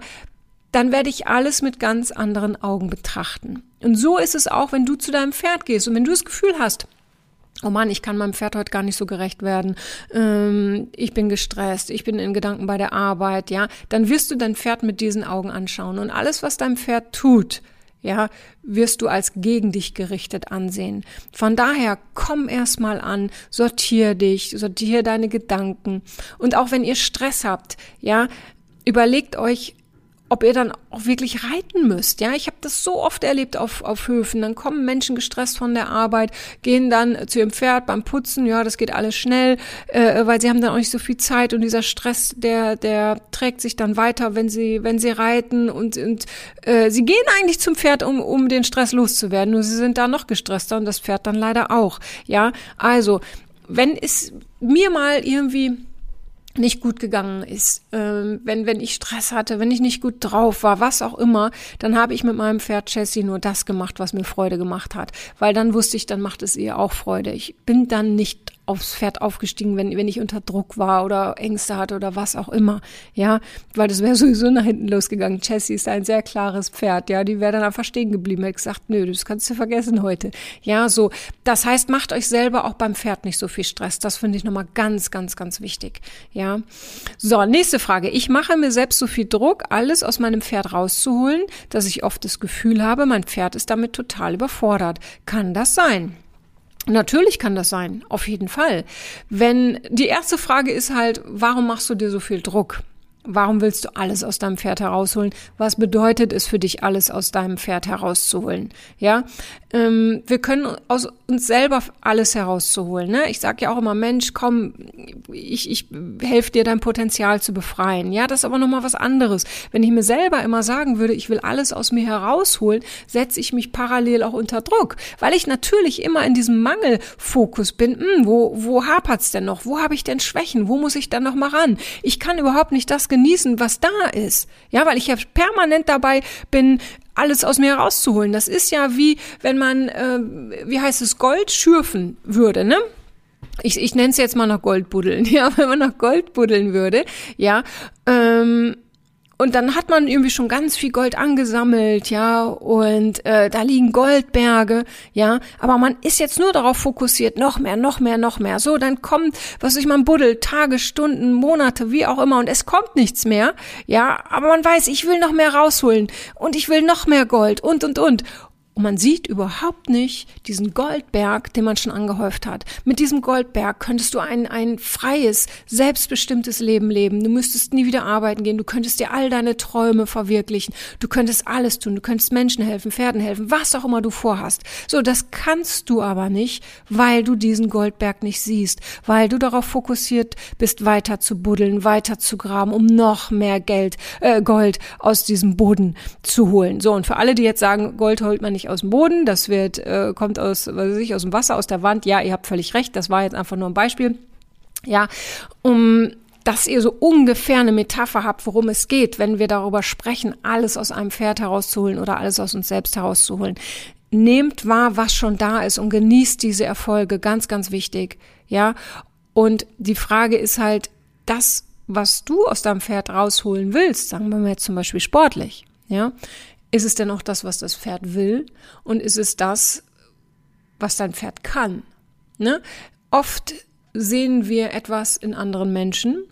dann 0.72 0.92
werde 0.92 1.08
ich 1.08 1.26
alles 1.26 1.62
mit 1.62 1.78
ganz 1.78 2.10
anderen 2.10 2.60
Augen 2.62 2.90
betrachten. 2.90 3.62
Und 3.80 3.94
so 3.94 4.18
ist 4.18 4.34
es 4.34 4.46
auch, 4.46 4.72
wenn 4.72 4.84
du 4.84 4.96
zu 4.96 5.10
deinem 5.10 5.32
Pferd 5.32 5.64
gehst 5.64 5.88
und 5.88 5.94
wenn 5.94 6.04
du 6.04 6.10
das 6.10 6.24
Gefühl 6.24 6.54
hast, 6.58 6.86
oh 7.62 7.70
Mann, 7.70 7.90
ich 7.90 8.02
kann 8.02 8.18
meinem 8.18 8.34
Pferd 8.34 8.56
heute 8.56 8.70
gar 8.70 8.82
nicht 8.82 8.96
so 8.96 9.06
gerecht 9.06 9.42
werden, 9.42 9.76
ähm, 10.12 10.88
ich 10.94 11.14
bin 11.14 11.28
gestresst, 11.28 11.90
ich 11.90 12.04
bin 12.04 12.18
in 12.18 12.34
Gedanken 12.34 12.66
bei 12.66 12.76
der 12.76 12.92
Arbeit, 12.92 13.50
ja, 13.50 13.68
dann 13.88 14.08
wirst 14.08 14.30
du 14.30 14.36
dein 14.36 14.56
Pferd 14.56 14.82
mit 14.82 15.00
diesen 15.00 15.24
Augen 15.24 15.50
anschauen 15.50 15.98
und 15.98 16.10
alles, 16.10 16.42
was 16.42 16.56
dein 16.56 16.76
Pferd 16.76 17.14
tut, 17.14 17.62
ja, 18.06 18.28
wirst 18.62 19.02
du 19.02 19.08
als 19.08 19.32
gegen 19.34 19.72
dich 19.72 19.94
gerichtet 19.94 20.50
ansehen. 20.52 21.04
Von 21.32 21.56
daher 21.56 21.98
komm 22.14 22.48
erstmal 22.48 23.00
an, 23.00 23.30
sortier 23.50 24.14
dich, 24.14 24.54
sortier 24.56 25.02
deine 25.02 25.28
Gedanken 25.28 26.02
und 26.38 26.56
auch 26.56 26.70
wenn 26.70 26.84
ihr 26.84 26.96
Stress 26.96 27.44
habt, 27.44 27.76
ja, 28.00 28.28
überlegt 28.84 29.36
euch, 29.36 29.74
ob 30.28 30.42
ihr 30.42 30.52
dann 30.52 30.72
auch 30.90 31.06
wirklich 31.06 31.44
reiten 31.44 31.86
müsst. 31.86 32.20
Ja, 32.20 32.32
ich 32.32 32.46
habe 32.48 32.56
das 32.60 32.82
so 32.82 33.00
oft 33.02 33.22
erlebt 33.22 33.56
auf, 33.56 33.82
auf 33.82 34.08
Höfen. 34.08 34.42
Dann 34.42 34.54
kommen 34.54 34.84
Menschen 34.84 35.14
gestresst 35.14 35.58
von 35.58 35.74
der 35.74 35.88
Arbeit, 35.88 36.32
gehen 36.62 36.90
dann 36.90 37.28
zu 37.28 37.38
ihrem 37.38 37.50
Pferd 37.50 37.86
beim 37.86 38.02
Putzen. 38.02 38.44
Ja, 38.44 38.64
das 38.64 38.76
geht 38.76 38.92
alles 38.92 39.14
schnell, 39.14 39.56
äh, 39.88 40.26
weil 40.26 40.40
sie 40.40 40.48
haben 40.48 40.60
dann 40.60 40.72
auch 40.72 40.78
nicht 40.78 40.90
so 40.90 40.98
viel 40.98 41.16
Zeit 41.16 41.54
und 41.54 41.60
dieser 41.60 41.82
Stress, 41.82 42.34
der, 42.36 42.76
der 42.76 43.20
trägt 43.30 43.60
sich 43.60 43.76
dann 43.76 43.96
weiter, 43.96 44.34
wenn 44.34 44.48
sie, 44.48 44.82
wenn 44.82 44.98
sie 44.98 45.10
reiten 45.10 45.70
und, 45.70 45.96
und 45.96 46.26
äh, 46.62 46.90
sie 46.90 47.04
gehen 47.04 47.16
eigentlich 47.38 47.60
zum 47.60 47.76
Pferd, 47.76 48.02
um, 48.02 48.20
um 48.20 48.48
den 48.48 48.64
Stress 48.64 48.92
loszuwerden. 48.92 49.52
Nur 49.52 49.62
sie 49.62 49.76
sind 49.76 49.96
da 49.96 50.08
noch 50.08 50.26
gestresster 50.26 50.76
und 50.76 50.86
das 50.86 50.98
Pferd 50.98 51.26
dann 51.26 51.36
leider 51.36 51.70
auch. 51.70 52.00
Ja, 52.26 52.52
also 52.76 53.20
wenn 53.68 53.96
es 53.96 54.32
mir 54.60 54.90
mal 54.90 55.24
irgendwie 55.24 55.72
nicht 56.58 56.80
gut 56.80 57.00
gegangen 57.00 57.42
ist, 57.42 57.82
ähm, 57.92 58.40
wenn, 58.44 58.66
wenn 58.66 58.80
ich 58.80 58.94
Stress 58.94 59.32
hatte, 59.32 59.58
wenn 59.58 59.70
ich 59.70 59.80
nicht 59.80 60.00
gut 60.00 60.16
drauf 60.20 60.62
war, 60.62 60.80
was 60.80 61.02
auch 61.02 61.18
immer, 61.18 61.50
dann 61.78 61.96
habe 61.96 62.14
ich 62.14 62.24
mit 62.24 62.36
meinem 62.36 62.60
Pferd 62.60 62.94
Jessie 62.94 63.22
nur 63.22 63.38
das 63.38 63.66
gemacht, 63.66 63.98
was 63.98 64.12
mir 64.12 64.24
Freude 64.24 64.58
gemacht 64.58 64.94
hat. 64.94 65.12
Weil 65.38 65.54
dann 65.54 65.74
wusste 65.74 65.96
ich, 65.96 66.06
dann 66.06 66.20
macht 66.20 66.42
es 66.42 66.56
ihr 66.56 66.78
auch 66.78 66.92
Freude. 66.92 67.32
Ich 67.32 67.56
bin 67.64 67.88
dann 67.88 68.14
nicht 68.14 68.55
aufs 68.66 68.94
Pferd 68.94 69.22
aufgestiegen, 69.22 69.76
wenn, 69.76 69.96
wenn 69.96 70.08
ich 70.08 70.20
unter 70.20 70.40
Druck 70.40 70.76
war 70.76 71.04
oder 71.04 71.36
Ängste 71.38 71.76
hatte 71.76 71.94
oder 71.94 72.16
was 72.16 72.36
auch 72.36 72.48
immer. 72.48 72.80
Ja, 73.14 73.40
weil 73.74 73.88
das 73.88 74.02
wäre 74.02 74.14
sowieso 74.16 74.50
nach 74.50 74.64
hinten 74.64 74.88
losgegangen. 74.88 75.40
Jessie 75.42 75.74
ist 75.74 75.88
ein 75.88 76.04
sehr 76.04 76.22
klares 76.22 76.68
Pferd. 76.68 77.08
Ja, 77.08 77.24
die 77.24 77.40
wäre 77.40 77.52
dann 77.52 77.62
einfach 77.62 77.84
stehen 77.84 78.10
geblieben. 78.10 78.42
Hätte 78.42 78.54
gesagt, 78.54 78.82
nö, 78.88 79.06
das 79.06 79.24
kannst 79.24 79.48
du 79.48 79.54
vergessen 79.54 80.02
heute. 80.02 80.32
Ja, 80.62 80.88
so. 80.88 81.10
Das 81.44 81.64
heißt, 81.64 81.88
macht 81.88 82.12
euch 82.12 82.26
selber 82.28 82.64
auch 82.64 82.74
beim 82.74 82.94
Pferd 82.94 83.24
nicht 83.24 83.38
so 83.38 83.48
viel 83.48 83.64
Stress. 83.64 83.98
Das 84.00 84.16
finde 84.16 84.36
ich 84.36 84.44
nochmal 84.44 84.66
ganz, 84.74 85.10
ganz, 85.10 85.36
ganz 85.36 85.60
wichtig. 85.60 86.00
Ja. 86.32 86.60
So, 87.18 87.44
nächste 87.44 87.78
Frage. 87.78 88.10
Ich 88.10 88.28
mache 88.28 88.56
mir 88.56 88.72
selbst 88.72 88.98
so 88.98 89.06
viel 89.06 89.26
Druck, 89.26 89.64
alles 89.70 90.02
aus 90.02 90.18
meinem 90.18 90.40
Pferd 90.40 90.72
rauszuholen, 90.72 91.42
dass 91.70 91.86
ich 91.86 92.02
oft 92.02 92.24
das 92.24 92.40
Gefühl 92.40 92.82
habe, 92.82 93.06
mein 93.06 93.22
Pferd 93.22 93.54
ist 93.54 93.70
damit 93.70 93.92
total 93.92 94.34
überfordert. 94.34 94.98
Kann 95.24 95.54
das 95.54 95.74
sein? 95.74 96.16
Natürlich 96.88 97.38
kann 97.38 97.56
das 97.56 97.68
sein, 97.68 98.04
auf 98.08 98.28
jeden 98.28 98.48
Fall. 98.48 98.84
Wenn 99.28 99.80
die 99.90 100.06
erste 100.06 100.38
Frage 100.38 100.70
ist 100.70 100.94
halt, 100.94 101.20
warum 101.24 101.66
machst 101.66 101.90
du 101.90 101.94
dir 101.96 102.10
so 102.10 102.20
viel 102.20 102.40
Druck? 102.40 102.82
Warum 103.26 103.60
willst 103.60 103.84
du 103.84 103.96
alles 103.96 104.24
aus 104.24 104.38
deinem 104.38 104.56
Pferd 104.56 104.80
herausholen? 104.80 105.30
Was 105.58 105.76
bedeutet 105.76 106.32
es 106.32 106.46
für 106.46 106.58
dich, 106.58 106.82
alles 106.82 107.10
aus 107.10 107.32
deinem 107.32 107.58
Pferd 107.58 107.86
herauszuholen? 107.86 108.70
Ja, 108.98 109.24
ähm, 109.72 110.22
wir 110.26 110.38
können 110.38 110.66
aus 110.88 111.08
uns 111.26 111.46
selber 111.46 111.82
alles 112.00 112.34
herauszuholen. 112.34 113.10
Ne? 113.10 113.28
Ich 113.30 113.40
sage 113.40 113.62
ja 113.62 113.72
auch 113.72 113.78
immer, 113.78 113.94
Mensch, 113.94 114.32
komm, 114.32 114.74
ich, 115.32 115.70
ich 115.70 115.88
helfe 116.22 116.52
dir, 116.52 116.64
dein 116.64 116.80
Potenzial 116.80 117.42
zu 117.42 117.52
befreien. 117.52 118.12
Ja, 118.12 118.26
das 118.26 118.40
ist 118.40 118.44
aber 118.44 118.58
nochmal 118.58 118.84
was 118.84 118.94
anderes. 118.94 119.44
Wenn 119.72 119.82
ich 119.82 119.90
mir 119.90 120.02
selber 120.02 120.42
immer 120.42 120.62
sagen 120.62 120.98
würde, 120.98 121.12
ich 121.14 121.28
will 121.28 121.40
alles 121.40 121.72
aus 121.72 121.92
mir 121.92 122.06
herausholen, 122.06 122.82
setze 123.06 123.40
ich 123.40 123.52
mich 123.52 123.72
parallel 123.72 124.22
auch 124.22 124.32
unter 124.32 124.60
Druck, 124.60 124.96
weil 125.18 125.34
ich 125.34 125.46
natürlich 125.46 126.02
immer 126.02 126.24
in 126.24 126.34
diesem 126.34 126.62
Mangelfokus 126.62 127.72
bin. 127.72 127.98
Hm, 127.98 128.26
wo, 128.26 128.52
wo 128.56 128.84
hapert's 128.84 129.32
denn 129.32 129.44
noch? 129.44 129.66
Wo 129.66 129.78
habe 129.78 129.94
ich 129.94 130.04
denn 130.04 130.20
Schwächen? 130.20 130.68
Wo 130.68 130.78
muss 130.78 130.94
ich 130.94 131.10
dann 131.10 131.24
noch 131.24 131.34
mal 131.34 131.50
ran? 131.50 131.76
Ich 132.02 132.20
kann 132.20 132.38
überhaupt 132.38 132.72
nicht 132.72 132.90
das 132.90 133.08
genießen, 133.16 133.58
was 133.58 133.80
da 133.80 133.88
ist. 134.12 134.48
Ja, 134.70 134.86
weil 134.86 134.98
ich 134.98 135.06
ja 135.06 135.16
permanent 135.34 135.88
dabei 135.88 136.20
bin, 136.50 136.80
alles 137.14 137.44
aus 137.44 137.58
mir 137.58 137.76
herauszuholen. 137.76 138.32
Das 138.32 138.46
ist 138.46 138.70
ja 138.70 138.96
wie, 138.96 139.18
wenn 139.40 139.58
man, 139.58 139.88
äh, 139.88 140.18
wie 140.66 140.80
heißt 140.80 141.02
es, 141.02 141.18
Gold 141.18 141.50
schürfen 141.50 142.18
würde, 142.24 142.64
ne? 142.64 142.76
Ich, 143.62 143.80
ich 143.80 143.94
nenne 143.94 144.10
es 144.10 144.18
jetzt 144.18 144.36
mal 144.36 144.46
noch 144.46 144.60
Goldbuddeln, 144.62 145.24
ja, 145.30 145.50
wenn 145.56 145.68
man 145.68 145.78
noch 145.78 145.98
Gold 145.98 146.34
buddeln 146.34 146.72
würde, 146.72 147.04
ja, 147.36 147.64
ähm, 148.06 148.76
und 149.38 149.54
dann 149.54 149.74
hat 149.74 149.88
man 149.88 150.08
irgendwie 150.08 150.30
schon 150.30 150.48
ganz 150.48 150.76
viel 150.76 150.90
Gold 150.90 151.16
angesammelt, 151.18 152.10
ja, 152.10 152.44
und 152.44 153.24
äh, 153.26 153.50
da 153.50 153.62
liegen 153.62 153.92
Goldberge, 153.92 154.84
ja, 155.12 155.40
aber 155.58 155.78
man 155.78 155.96
ist 156.02 156.18
jetzt 156.18 156.38
nur 156.38 156.52
darauf 156.52 156.78
fokussiert, 156.78 157.36
noch 157.38 157.58
mehr, 157.58 157.76
noch 157.76 158.00
mehr, 158.00 158.18
noch 158.18 158.38
mehr. 158.38 158.60
So, 158.60 158.78
dann 158.78 159.02
kommt, 159.02 159.36
was 159.60 159.76
ich 159.76 159.86
man 159.86 160.04
buddelt, 160.04 160.42
Tage, 160.42 160.78
Stunden, 160.78 161.32
Monate, 161.32 161.90
wie 161.90 162.06
auch 162.06 162.18
immer, 162.18 162.38
und 162.38 162.48
es 162.48 162.66
kommt 162.66 162.96
nichts 162.96 163.24
mehr, 163.24 163.54
ja, 163.86 164.18
aber 164.30 164.48
man 164.48 164.64
weiß, 164.64 164.88
ich 164.88 165.06
will 165.06 165.18
noch 165.18 165.32
mehr 165.32 165.54
rausholen 165.54 166.08
und 166.34 166.56
ich 166.56 166.68
will 166.68 166.82
noch 166.82 167.06
mehr 167.06 167.26
Gold 167.26 167.60
und 167.60 167.84
und 167.84 167.98
und. 167.98 168.22
Und 168.76 168.82
man 168.82 168.98
sieht 168.98 169.26
überhaupt 169.26 169.88
nicht 169.88 170.28
diesen 170.46 170.74
Goldberg, 170.74 171.50
den 171.54 171.64
man 171.64 171.78
schon 171.78 171.92
angehäuft 171.92 172.44
hat. 172.44 172.66
Mit 172.84 172.98
diesem 172.98 173.22
Goldberg 173.22 173.80
könntest 173.80 174.12
du 174.12 174.18
ein, 174.18 174.46
ein 174.46 174.78
freies, 174.78 175.46
selbstbestimmtes 175.64 176.60
Leben 176.60 176.90
leben. 176.90 177.24
Du 177.24 177.30
müsstest 177.30 177.72
nie 177.72 177.86
wieder 177.86 178.04
arbeiten 178.04 178.42
gehen. 178.42 178.58
Du 178.58 178.64
könntest 178.64 179.00
dir 179.00 179.14
all 179.14 179.30
deine 179.30 179.56
Träume 179.56 180.06
verwirklichen. 180.06 180.74
Du 181.00 181.08
könntest 181.08 181.48
alles 181.48 181.78
tun. 181.78 181.94
Du 181.94 182.02
könntest 182.02 182.34
Menschen 182.34 182.66
helfen, 182.66 182.92
Pferden 182.92 183.18
helfen, 183.18 183.50
was 183.50 183.74
auch 183.74 183.86
immer 183.86 184.02
du 184.02 184.10
vorhast. 184.10 184.62
So, 184.88 185.00
das 185.00 185.30
kannst 185.30 185.88
du 185.88 186.02
aber 186.02 186.28
nicht, 186.28 186.62
weil 186.90 187.24
du 187.24 187.34
diesen 187.34 187.70
Goldberg 187.70 188.22
nicht 188.22 188.42
siehst, 188.42 188.80
weil 189.06 189.30
du 189.30 189.38
darauf 189.38 189.64
fokussiert 189.64 190.34
bist, 190.58 190.84
weiter 190.84 191.18
zu 191.18 191.40
buddeln, 191.40 191.82
weiter 191.82 192.18
zu 192.18 192.36
graben, 192.36 192.74
um 192.74 192.84
noch 192.84 193.30
mehr 193.30 193.58
Geld, 193.58 193.96
äh, 194.20 194.42
Gold 194.42 194.80
aus 194.98 195.24
diesem 195.24 195.56
Boden 195.56 195.96
zu 196.20 196.50
holen. 196.50 196.82
So, 196.82 196.92
und 196.92 197.06
für 197.06 197.16
alle, 197.16 197.34
die 197.34 197.42
jetzt 197.42 197.60
sagen, 197.60 197.96
Gold 197.96 198.20
holt 198.20 198.42
man 198.42 198.52
nicht 198.52 198.65
aus 198.68 198.80
dem 198.80 198.90
Boden, 198.90 199.26
das 199.26 199.48
wird, 199.48 199.78
äh, 199.78 200.12
kommt 200.14 200.38
aus, 200.38 200.66
was 200.66 200.74
weiß 200.76 200.96
ich, 200.98 201.14
aus 201.14 201.22
dem 201.22 201.32
Wasser, 201.32 201.56
aus 201.56 201.66
der 201.66 201.82
Wand. 201.82 202.06
Ja, 202.06 202.20
ihr 202.20 202.32
habt 202.32 202.46
völlig 202.46 202.74
recht, 202.74 202.96
das 202.96 203.10
war 203.10 203.22
jetzt 203.22 203.34
einfach 203.34 203.56
nur 203.56 203.68
ein 203.68 203.74
Beispiel. 203.74 204.16
Ja, 204.84 205.08
um 205.62 206.12
dass 206.46 206.68
ihr 206.68 206.80
so 206.80 206.92
ungefähr 206.92 207.58
eine 207.58 207.72
Metapher 207.72 208.22
habt, 208.22 208.46
worum 208.46 208.68
es 208.68 208.86
geht, 208.86 209.18
wenn 209.18 209.40
wir 209.40 209.48
darüber 209.48 209.82
sprechen, 209.82 210.36
alles 210.44 210.76
aus 210.76 210.92
einem 210.92 211.10
Pferd 211.10 211.40
herauszuholen 211.40 211.98
oder 211.98 212.18
alles 212.18 212.38
aus 212.38 212.54
uns 212.54 212.68
selbst 212.68 212.94
herauszuholen. 212.94 213.56
Nehmt 214.12 214.64
wahr, 214.64 214.96
was 214.96 215.12
schon 215.12 215.38
da 215.38 215.62
ist 215.62 215.78
und 215.78 215.90
genießt 215.90 216.40
diese 216.40 216.64
Erfolge, 216.64 217.18
ganz, 217.18 217.48
ganz 217.48 217.72
wichtig, 217.72 218.18
ja. 218.46 218.76
Und 219.34 219.66
die 219.78 219.96
Frage 219.96 220.36
ist 220.36 220.58
halt, 220.58 220.88
das, 221.26 221.64
was 221.88 222.24
du 222.24 222.46
aus 222.46 222.62
deinem 222.62 222.80
Pferd 222.80 223.10
rausholen 223.10 223.74
willst, 223.74 224.10
sagen 224.10 224.28
wir 224.28 224.38
mal 224.38 224.50
jetzt 224.50 224.64
zum 224.64 224.76
Beispiel 224.76 225.00
sportlich, 225.00 225.64
ja, 225.88 226.12
ist 226.76 226.84
es 226.84 226.94
denn 226.94 227.10
auch 227.10 227.22
das, 227.22 227.42
was 227.42 227.58
das 227.58 227.74
Pferd 227.74 228.14
will? 228.14 228.46
Und 228.84 229.00
ist 229.00 229.18
es 229.18 229.36
das, 229.36 229.82
was 230.78 230.96
dein 230.96 231.12
Pferd 231.12 231.42
kann? 231.42 231.82
Ne? 232.38 232.62
Oft 233.10 233.54
sehen 233.94 234.46
wir 234.46 234.72
etwas 234.72 235.16
in 235.16 235.34
anderen 235.34 235.72
Menschen, 235.72 236.24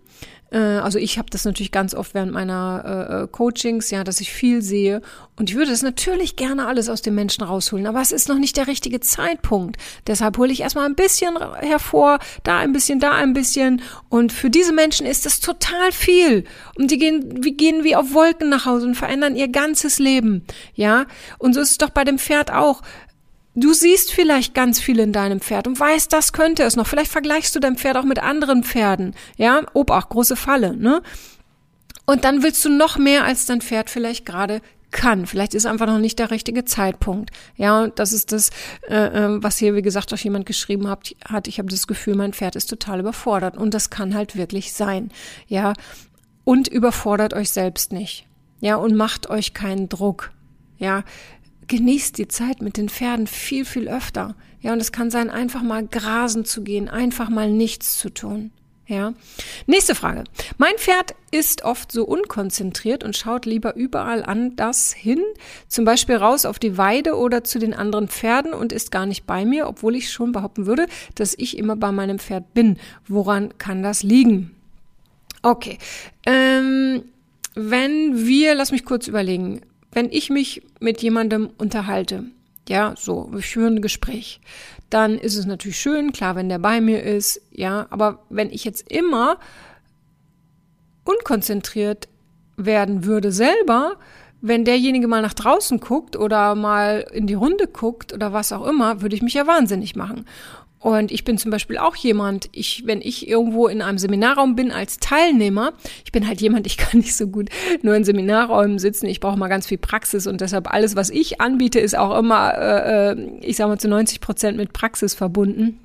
also 0.58 0.98
ich 0.98 1.18
habe 1.18 1.28
das 1.30 1.44
natürlich 1.44 1.72
ganz 1.72 1.94
oft 1.94 2.14
während 2.14 2.32
meiner 2.32 2.84
äh, 3.10 3.22
äh, 3.22 3.26
Coachings, 3.26 3.90
ja, 3.90 4.04
dass 4.04 4.20
ich 4.20 4.32
viel 4.32 4.62
sehe 4.62 5.02
und 5.36 5.50
ich 5.50 5.56
würde 5.56 5.72
es 5.72 5.82
natürlich 5.82 6.36
gerne 6.36 6.66
alles 6.66 6.88
aus 6.88 7.02
den 7.02 7.14
Menschen 7.14 7.42
rausholen, 7.42 7.86
aber 7.86 8.00
es 8.00 8.12
ist 8.12 8.28
noch 8.28 8.38
nicht 8.38 8.56
der 8.56 8.68
richtige 8.68 9.00
Zeitpunkt. 9.00 9.76
Deshalb 10.06 10.38
hole 10.38 10.52
ich 10.52 10.60
erstmal 10.60 10.86
ein 10.86 10.94
bisschen 10.94 11.36
hervor, 11.60 12.18
da 12.44 12.58
ein 12.58 12.72
bisschen, 12.72 13.00
da 13.00 13.12
ein 13.12 13.32
bisschen 13.32 13.82
und 14.08 14.32
für 14.32 14.50
diese 14.50 14.72
Menschen 14.72 15.06
ist 15.06 15.26
das 15.26 15.40
total 15.40 15.90
viel 15.90 16.44
und 16.76 16.90
die 16.90 16.98
gehen, 16.98 17.42
wie 17.42 17.56
gehen 17.56 17.82
wie 17.82 17.96
auf 17.96 18.14
Wolken 18.14 18.48
nach 18.48 18.66
Hause 18.66 18.86
und 18.86 18.94
verändern 18.94 19.36
ihr 19.36 19.48
ganzes 19.48 19.98
Leben, 19.98 20.44
ja? 20.74 21.06
Und 21.38 21.54
so 21.54 21.60
ist 21.60 21.72
es 21.72 21.78
doch 21.78 21.90
bei 21.90 22.04
dem 22.04 22.18
Pferd 22.18 22.52
auch. 22.52 22.82
Du 23.56 23.72
siehst 23.72 24.12
vielleicht 24.12 24.54
ganz 24.54 24.80
viel 24.80 24.98
in 24.98 25.12
deinem 25.12 25.40
Pferd 25.40 25.68
und 25.68 25.78
weißt, 25.78 26.12
das 26.12 26.32
könnte 26.32 26.64
es 26.64 26.74
noch. 26.74 26.86
Vielleicht 26.86 27.12
vergleichst 27.12 27.54
du 27.54 27.60
dein 27.60 27.76
Pferd 27.76 27.96
auch 27.96 28.04
mit 28.04 28.18
anderen 28.18 28.64
Pferden. 28.64 29.14
Ja, 29.36 29.62
Obacht, 29.74 30.08
große 30.08 30.34
Falle, 30.34 30.76
ne? 30.76 31.02
Und 32.06 32.24
dann 32.24 32.42
willst 32.42 32.64
du 32.64 32.68
noch 32.68 32.98
mehr, 32.98 33.24
als 33.24 33.46
dein 33.46 33.60
Pferd 33.60 33.90
vielleicht 33.90 34.26
gerade 34.26 34.60
kann. 34.90 35.26
Vielleicht 35.26 35.54
ist 35.54 35.66
einfach 35.66 35.86
noch 35.86 35.98
nicht 35.98 36.18
der 36.18 36.30
richtige 36.30 36.64
Zeitpunkt. 36.64 37.30
Ja, 37.56 37.82
und 37.82 37.98
das 37.98 38.12
ist 38.12 38.32
das, 38.32 38.50
äh, 38.88 38.94
äh 39.06 39.42
was 39.42 39.58
hier, 39.58 39.74
wie 39.74 39.82
gesagt, 39.82 40.12
auch 40.12 40.18
jemand 40.18 40.46
geschrieben 40.46 40.88
hat. 40.88 41.14
hat 41.24 41.48
ich 41.48 41.58
habe 41.58 41.68
das 41.68 41.86
Gefühl, 41.86 42.14
mein 42.14 42.32
Pferd 42.32 42.56
ist 42.56 42.70
total 42.70 43.00
überfordert. 43.00 43.56
Und 43.56 43.74
das 43.74 43.90
kann 43.90 44.14
halt 44.14 44.36
wirklich 44.36 44.72
sein. 44.72 45.10
Ja, 45.46 45.74
und 46.44 46.68
überfordert 46.68 47.34
euch 47.34 47.50
selbst 47.50 47.92
nicht. 47.92 48.26
Ja, 48.60 48.76
und 48.76 48.96
macht 48.96 49.30
euch 49.30 49.54
keinen 49.54 49.88
Druck. 49.88 50.32
Ja, 50.78 51.04
genießt 51.68 52.18
die 52.18 52.28
Zeit 52.28 52.62
mit 52.62 52.76
den 52.76 52.88
Pferden 52.88 53.26
viel, 53.26 53.64
viel 53.64 53.88
öfter. 53.88 54.34
Ja, 54.60 54.72
und 54.72 54.80
es 54.80 54.92
kann 54.92 55.10
sein, 55.10 55.30
einfach 55.30 55.62
mal 55.62 55.86
grasen 55.86 56.44
zu 56.44 56.62
gehen, 56.62 56.88
einfach 56.88 57.28
mal 57.28 57.50
nichts 57.50 57.98
zu 57.98 58.10
tun. 58.10 58.50
Ja. 58.86 59.14
Nächste 59.66 59.94
Frage. 59.94 60.24
Mein 60.58 60.76
Pferd 60.76 61.14
ist 61.30 61.64
oft 61.64 61.90
so 61.90 62.04
unkonzentriert 62.04 63.02
und 63.02 63.16
schaut 63.16 63.46
lieber 63.46 63.76
überall 63.76 64.22
anders 64.22 64.92
hin, 64.92 65.22
zum 65.68 65.86
Beispiel 65.86 66.16
raus 66.16 66.44
auf 66.44 66.58
die 66.58 66.76
Weide 66.76 67.16
oder 67.16 67.44
zu 67.44 67.58
den 67.58 67.72
anderen 67.72 68.08
Pferden 68.08 68.52
und 68.52 68.72
ist 68.72 68.90
gar 68.90 69.06
nicht 69.06 69.26
bei 69.26 69.46
mir, 69.46 69.68
obwohl 69.68 69.96
ich 69.96 70.10
schon 70.10 70.32
behaupten 70.32 70.66
würde, 70.66 70.86
dass 71.14 71.34
ich 71.36 71.56
immer 71.56 71.76
bei 71.76 71.92
meinem 71.92 72.18
Pferd 72.18 72.52
bin. 72.52 72.78
Woran 73.08 73.56
kann 73.56 73.82
das 73.82 74.02
liegen? 74.02 74.54
Okay. 75.40 75.78
Ähm, 76.26 77.04
wenn 77.54 78.26
wir, 78.26 78.54
lass 78.54 78.72
mich 78.72 78.84
kurz 78.84 79.06
überlegen, 79.08 79.62
wenn 79.94 80.10
ich 80.10 80.28
mich 80.28 80.62
mit 80.80 81.02
jemandem 81.02 81.50
unterhalte, 81.56 82.24
ja, 82.68 82.94
so, 82.96 83.28
wir 83.30 83.42
führen 83.42 83.76
ein 83.76 83.82
Gespräch, 83.82 84.40
dann 84.90 85.18
ist 85.18 85.36
es 85.36 85.46
natürlich 85.46 85.78
schön, 85.78 86.12
klar, 86.12 86.36
wenn 86.36 86.48
der 86.48 86.58
bei 86.58 86.80
mir 86.80 87.02
ist, 87.02 87.40
ja, 87.50 87.86
aber 87.90 88.20
wenn 88.30 88.50
ich 88.50 88.64
jetzt 88.64 88.90
immer 88.90 89.38
unkonzentriert 91.04 92.08
werden 92.56 93.04
würde 93.04 93.32
selber, 93.32 93.96
wenn 94.40 94.64
derjenige 94.64 95.08
mal 95.08 95.22
nach 95.22 95.34
draußen 95.34 95.80
guckt 95.80 96.16
oder 96.16 96.54
mal 96.54 97.06
in 97.12 97.26
die 97.26 97.34
Runde 97.34 97.66
guckt 97.66 98.12
oder 98.12 98.32
was 98.32 98.52
auch 98.52 98.66
immer, 98.66 99.00
würde 99.00 99.16
ich 99.16 99.22
mich 99.22 99.34
ja 99.34 99.46
wahnsinnig 99.46 99.96
machen. 99.96 100.26
Und 100.84 101.10
ich 101.10 101.24
bin 101.24 101.38
zum 101.38 101.50
Beispiel 101.50 101.78
auch 101.78 101.96
jemand, 101.96 102.50
ich, 102.52 102.82
wenn 102.84 103.00
ich 103.00 103.26
irgendwo 103.26 103.68
in 103.68 103.80
einem 103.80 103.96
Seminarraum 103.96 104.54
bin 104.54 104.70
als 104.70 104.98
Teilnehmer, 104.98 105.72
ich 106.04 106.12
bin 106.12 106.28
halt 106.28 106.42
jemand, 106.42 106.66
ich 106.66 106.76
kann 106.76 107.00
nicht 107.00 107.16
so 107.16 107.26
gut 107.26 107.48
nur 107.80 107.96
in 107.96 108.04
Seminarräumen 108.04 108.78
sitzen, 108.78 109.06
ich 109.06 109.18
brauche 109.18 109.38
mal 109.38 109.48
ganz 109.48 109.66
viel 109.66 109.78
Praxis 109.78 110.26
und 110.26 110.42
deshalb 110.42 110.70
alles, 110.70 110.94
was 110.94 111.08
ich 111.08 111.40
anbiete, 111.40 111.80
ist 111.80 111.96
auch 111.96 112.18
immer, 112.18 112.52
äh, 112.58 113.12
äh 113.12 113.30
ich 113.40 113.56
sage 113.56 113.70
mal, 113.70 113.78
zu 113.78 113.88
90 113.88 114.20
Prozent 114.20 114.58
mit 114.58 114.74
Praxis 114.74 115.14
verbunden 115.14 115.80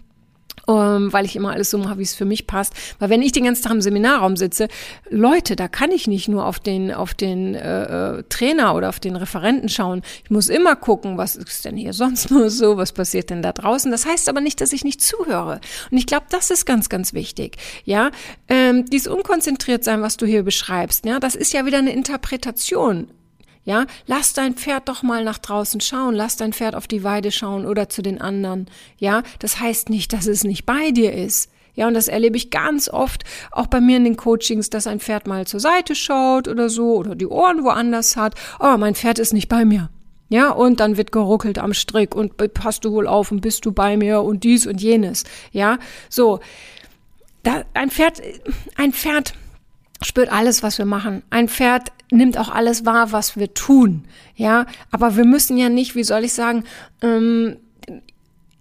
ähm, 0.70 1.12
weil 1.12 1.26
ich 1.26 1.36
immer 1.36 1.52
alles 1.52 1.72
so 1.72 1.78
mache, 1.78 1.98
wie 1.98 2.04
es 2.04 2.14
für 2.14 2.26
mich 2.26 2.48
passt. 2.48 2.74
Weil 3.00 3.10
wenn 3.10 3.22
ich 3.22 3.32
den 3.32 3.46
ganzen 3.46 3.64
Tag 3.64 3.72
im 3.72 3.82
Seminarraum 3.82 4.38
sitze, 4.38 4.68
Leute, 5.10 5.56
da 5.56 5.68
kann 5.68 5.92
ich 5.92 6.08
nicht 6.08 6.28
nur 6.28 6.46
auf 6.46 6.60
den 6.60 6.94
auf 6.94 7.14
den 7.14 7.56
äh, 7.56 8.18
äh, 8.20 8.24
Trainer 8.30 8.76
oder 8.76 8.90
auf 8.90 9.00
den 9.00 9.16
Referenten 9.16 9.70
schauen. 9.70 10.04
Ich 10.24 10.30
muss 10.30 10.50
immer 10.50 10.76
gucken, 10.76 11.18
was 11.18 11.36
ist 11.36 11.66
denn 11.66 11.76
hier 11.76 11.94
sonst 11.94 12.30
nur 12.32 12.50
so, 12.50 12.78
was 12.78 12.94
passiert 12.94 13.30
denn 13.30 13.42
da 13.42 13.52
draußen. 13.52 13.92
Das 13.92 14.06
heißt 14.06 14.30
aber 14.30 14.42
nicht, 14.42 14.62
dass 14.62 14.74
ich 14.74 14.84
nicht 14.84 15.02
zuhöre. 15.02 15.60
Und 15.92 15.98
ich 15.98 16.06
glaube, 16.06 16.28
das 16.30 16.52
ist 16.52 16.66
ganz, 16.66 16.90
ganz 16.90 17.14
wichtig. 17.14 17.58
Ja, 17.86 18.12
ähm, 18.48 18.86
dieses 18.86 19.08
unkonzentriert 19.08 19.84
sein, 19.84 20.02
was 20.02 20.18
du 20.18 20.26
hier 20.26 20.44
beschreibst, 20.44 21.06
ja, 21.06 21.20
das 21.20 21.36
ist 21.36 21.54
ja 21.54 21.66
wieder 21.66 21.80
eine 21.80 21.94
Interpretation. 21.94 23.08
Ja, 23.66 23.86
lass 24.08 24.34
dein 24.34 24.56
Pferd 24.56 24.89
doch 24.89 25.04
mal 25.04 25.24
nach 25.24 25.38
draußen 25.38 25.82
schauen, 25.82 26.16
lass 26.16 26.38
dein 26.38 26.54
Pferd 26.54 26.75
auf 26.75 26.88
die 26.88 27.04
Weide 27.04 27.32
schauen 27.32 27.66
oder 27.66 27.89
zu 27.89 28.01
den 28.01 28.20
anderen. 28.20 28.68
Ja, 28.98 29.24
das 29.39 29.60
heißt 29.60 29.89
nicht, 29.89 30.13
dass 30.13 30.28
es 30.28 30.44
nicht 30.44 30.66
bei 30.66 30.92
dir 30.92 31.13
ist. 31.13 31.51
Ja, 31.75 31.88
und 31.88 31.94
das 31.94 32.08
erlebe 32.08 32.36
ich 32.36 32.50
ganz 32.50 32.89
oft, 32.89 33.24
auch 33.51 33.68
bei 33.68 33.80
mir 33.80 33.98
in 33.98 34.04
den 34.04 34.18
Coachings, 34.18 34.70
dass 34.70 34.88
ein 34.88 35.00
Pferd 35.00 35.28
mal 35.28 35.48
zur 35.48 35.60
Seite 35.60 35.96
schaut 35.96 36.48
oder 36.48 36.70
so 36.70 36.96
oder 36.96 37.16
die 37.16 37.28
Ohren 37.28 37.63
woanders 37.63 38.18
hat. 38.18 38.36
Oh, 38.60 38.75
mein 38.78 38.96
Pferd 38.96 39.20
ist 39.20 39.34
nicht 39.34 39.48
bei 39.50 39.66
mir. 39.66 39.89
Ja, 40.30 40.51
und 40.51 40.80
dann 40.80 40.98
wird 40.98 41.12
geruckelt 41.12 41.58
am 41.58 41.74
Strick 41.74 42.16
und 42.16 42.38
passt 42.54 42.86
du 42.86 42.92
wohl 42.92 43.08
auf 43.08 43.32
und 43.32 43.42
bist 43.42 43.66
du 43.66 43.72
bei 43.72 43.98
mir 43.98 44.22
und 44.22 44.44
dies 44.44 44.68
und 44.68 44.82
jenes. 44.82 45.24
Ja, 45.51 45.80
so. 46.10 46.39
Da, 47.44 47.63
ein 47.74 47.89
Pferd, 47.89 48.22
ein 48.75 48.92
Pferd 48.92 49.34
spürt 50.01 50.32
alles, 50.32 50.63
was 50.63 50.77
wir 50.77 50.86
machen. 50.86 51.24
Ein 51.29 51.50
Pferd 51.50 51.91
nimmt 52.12 52.38
auch 52.38 52.50
alles 52.50 52.86
wahr, 52.86 53.12
was 53.12 53.38
wir 53.38 53.53
tun. 53.53 54.06
Ja, 54.36 54.65
aber 54.91 55.15
wir 55.15 55.25
müssen 55.25 55.58
ja 55.58 55.70
nicht, 55.70 55.96
wie 55.96 56.03
soll 56.03 56.24
ich 56.24 56.34
sagen, 56.34 56.63
ähm, 57.01 57.58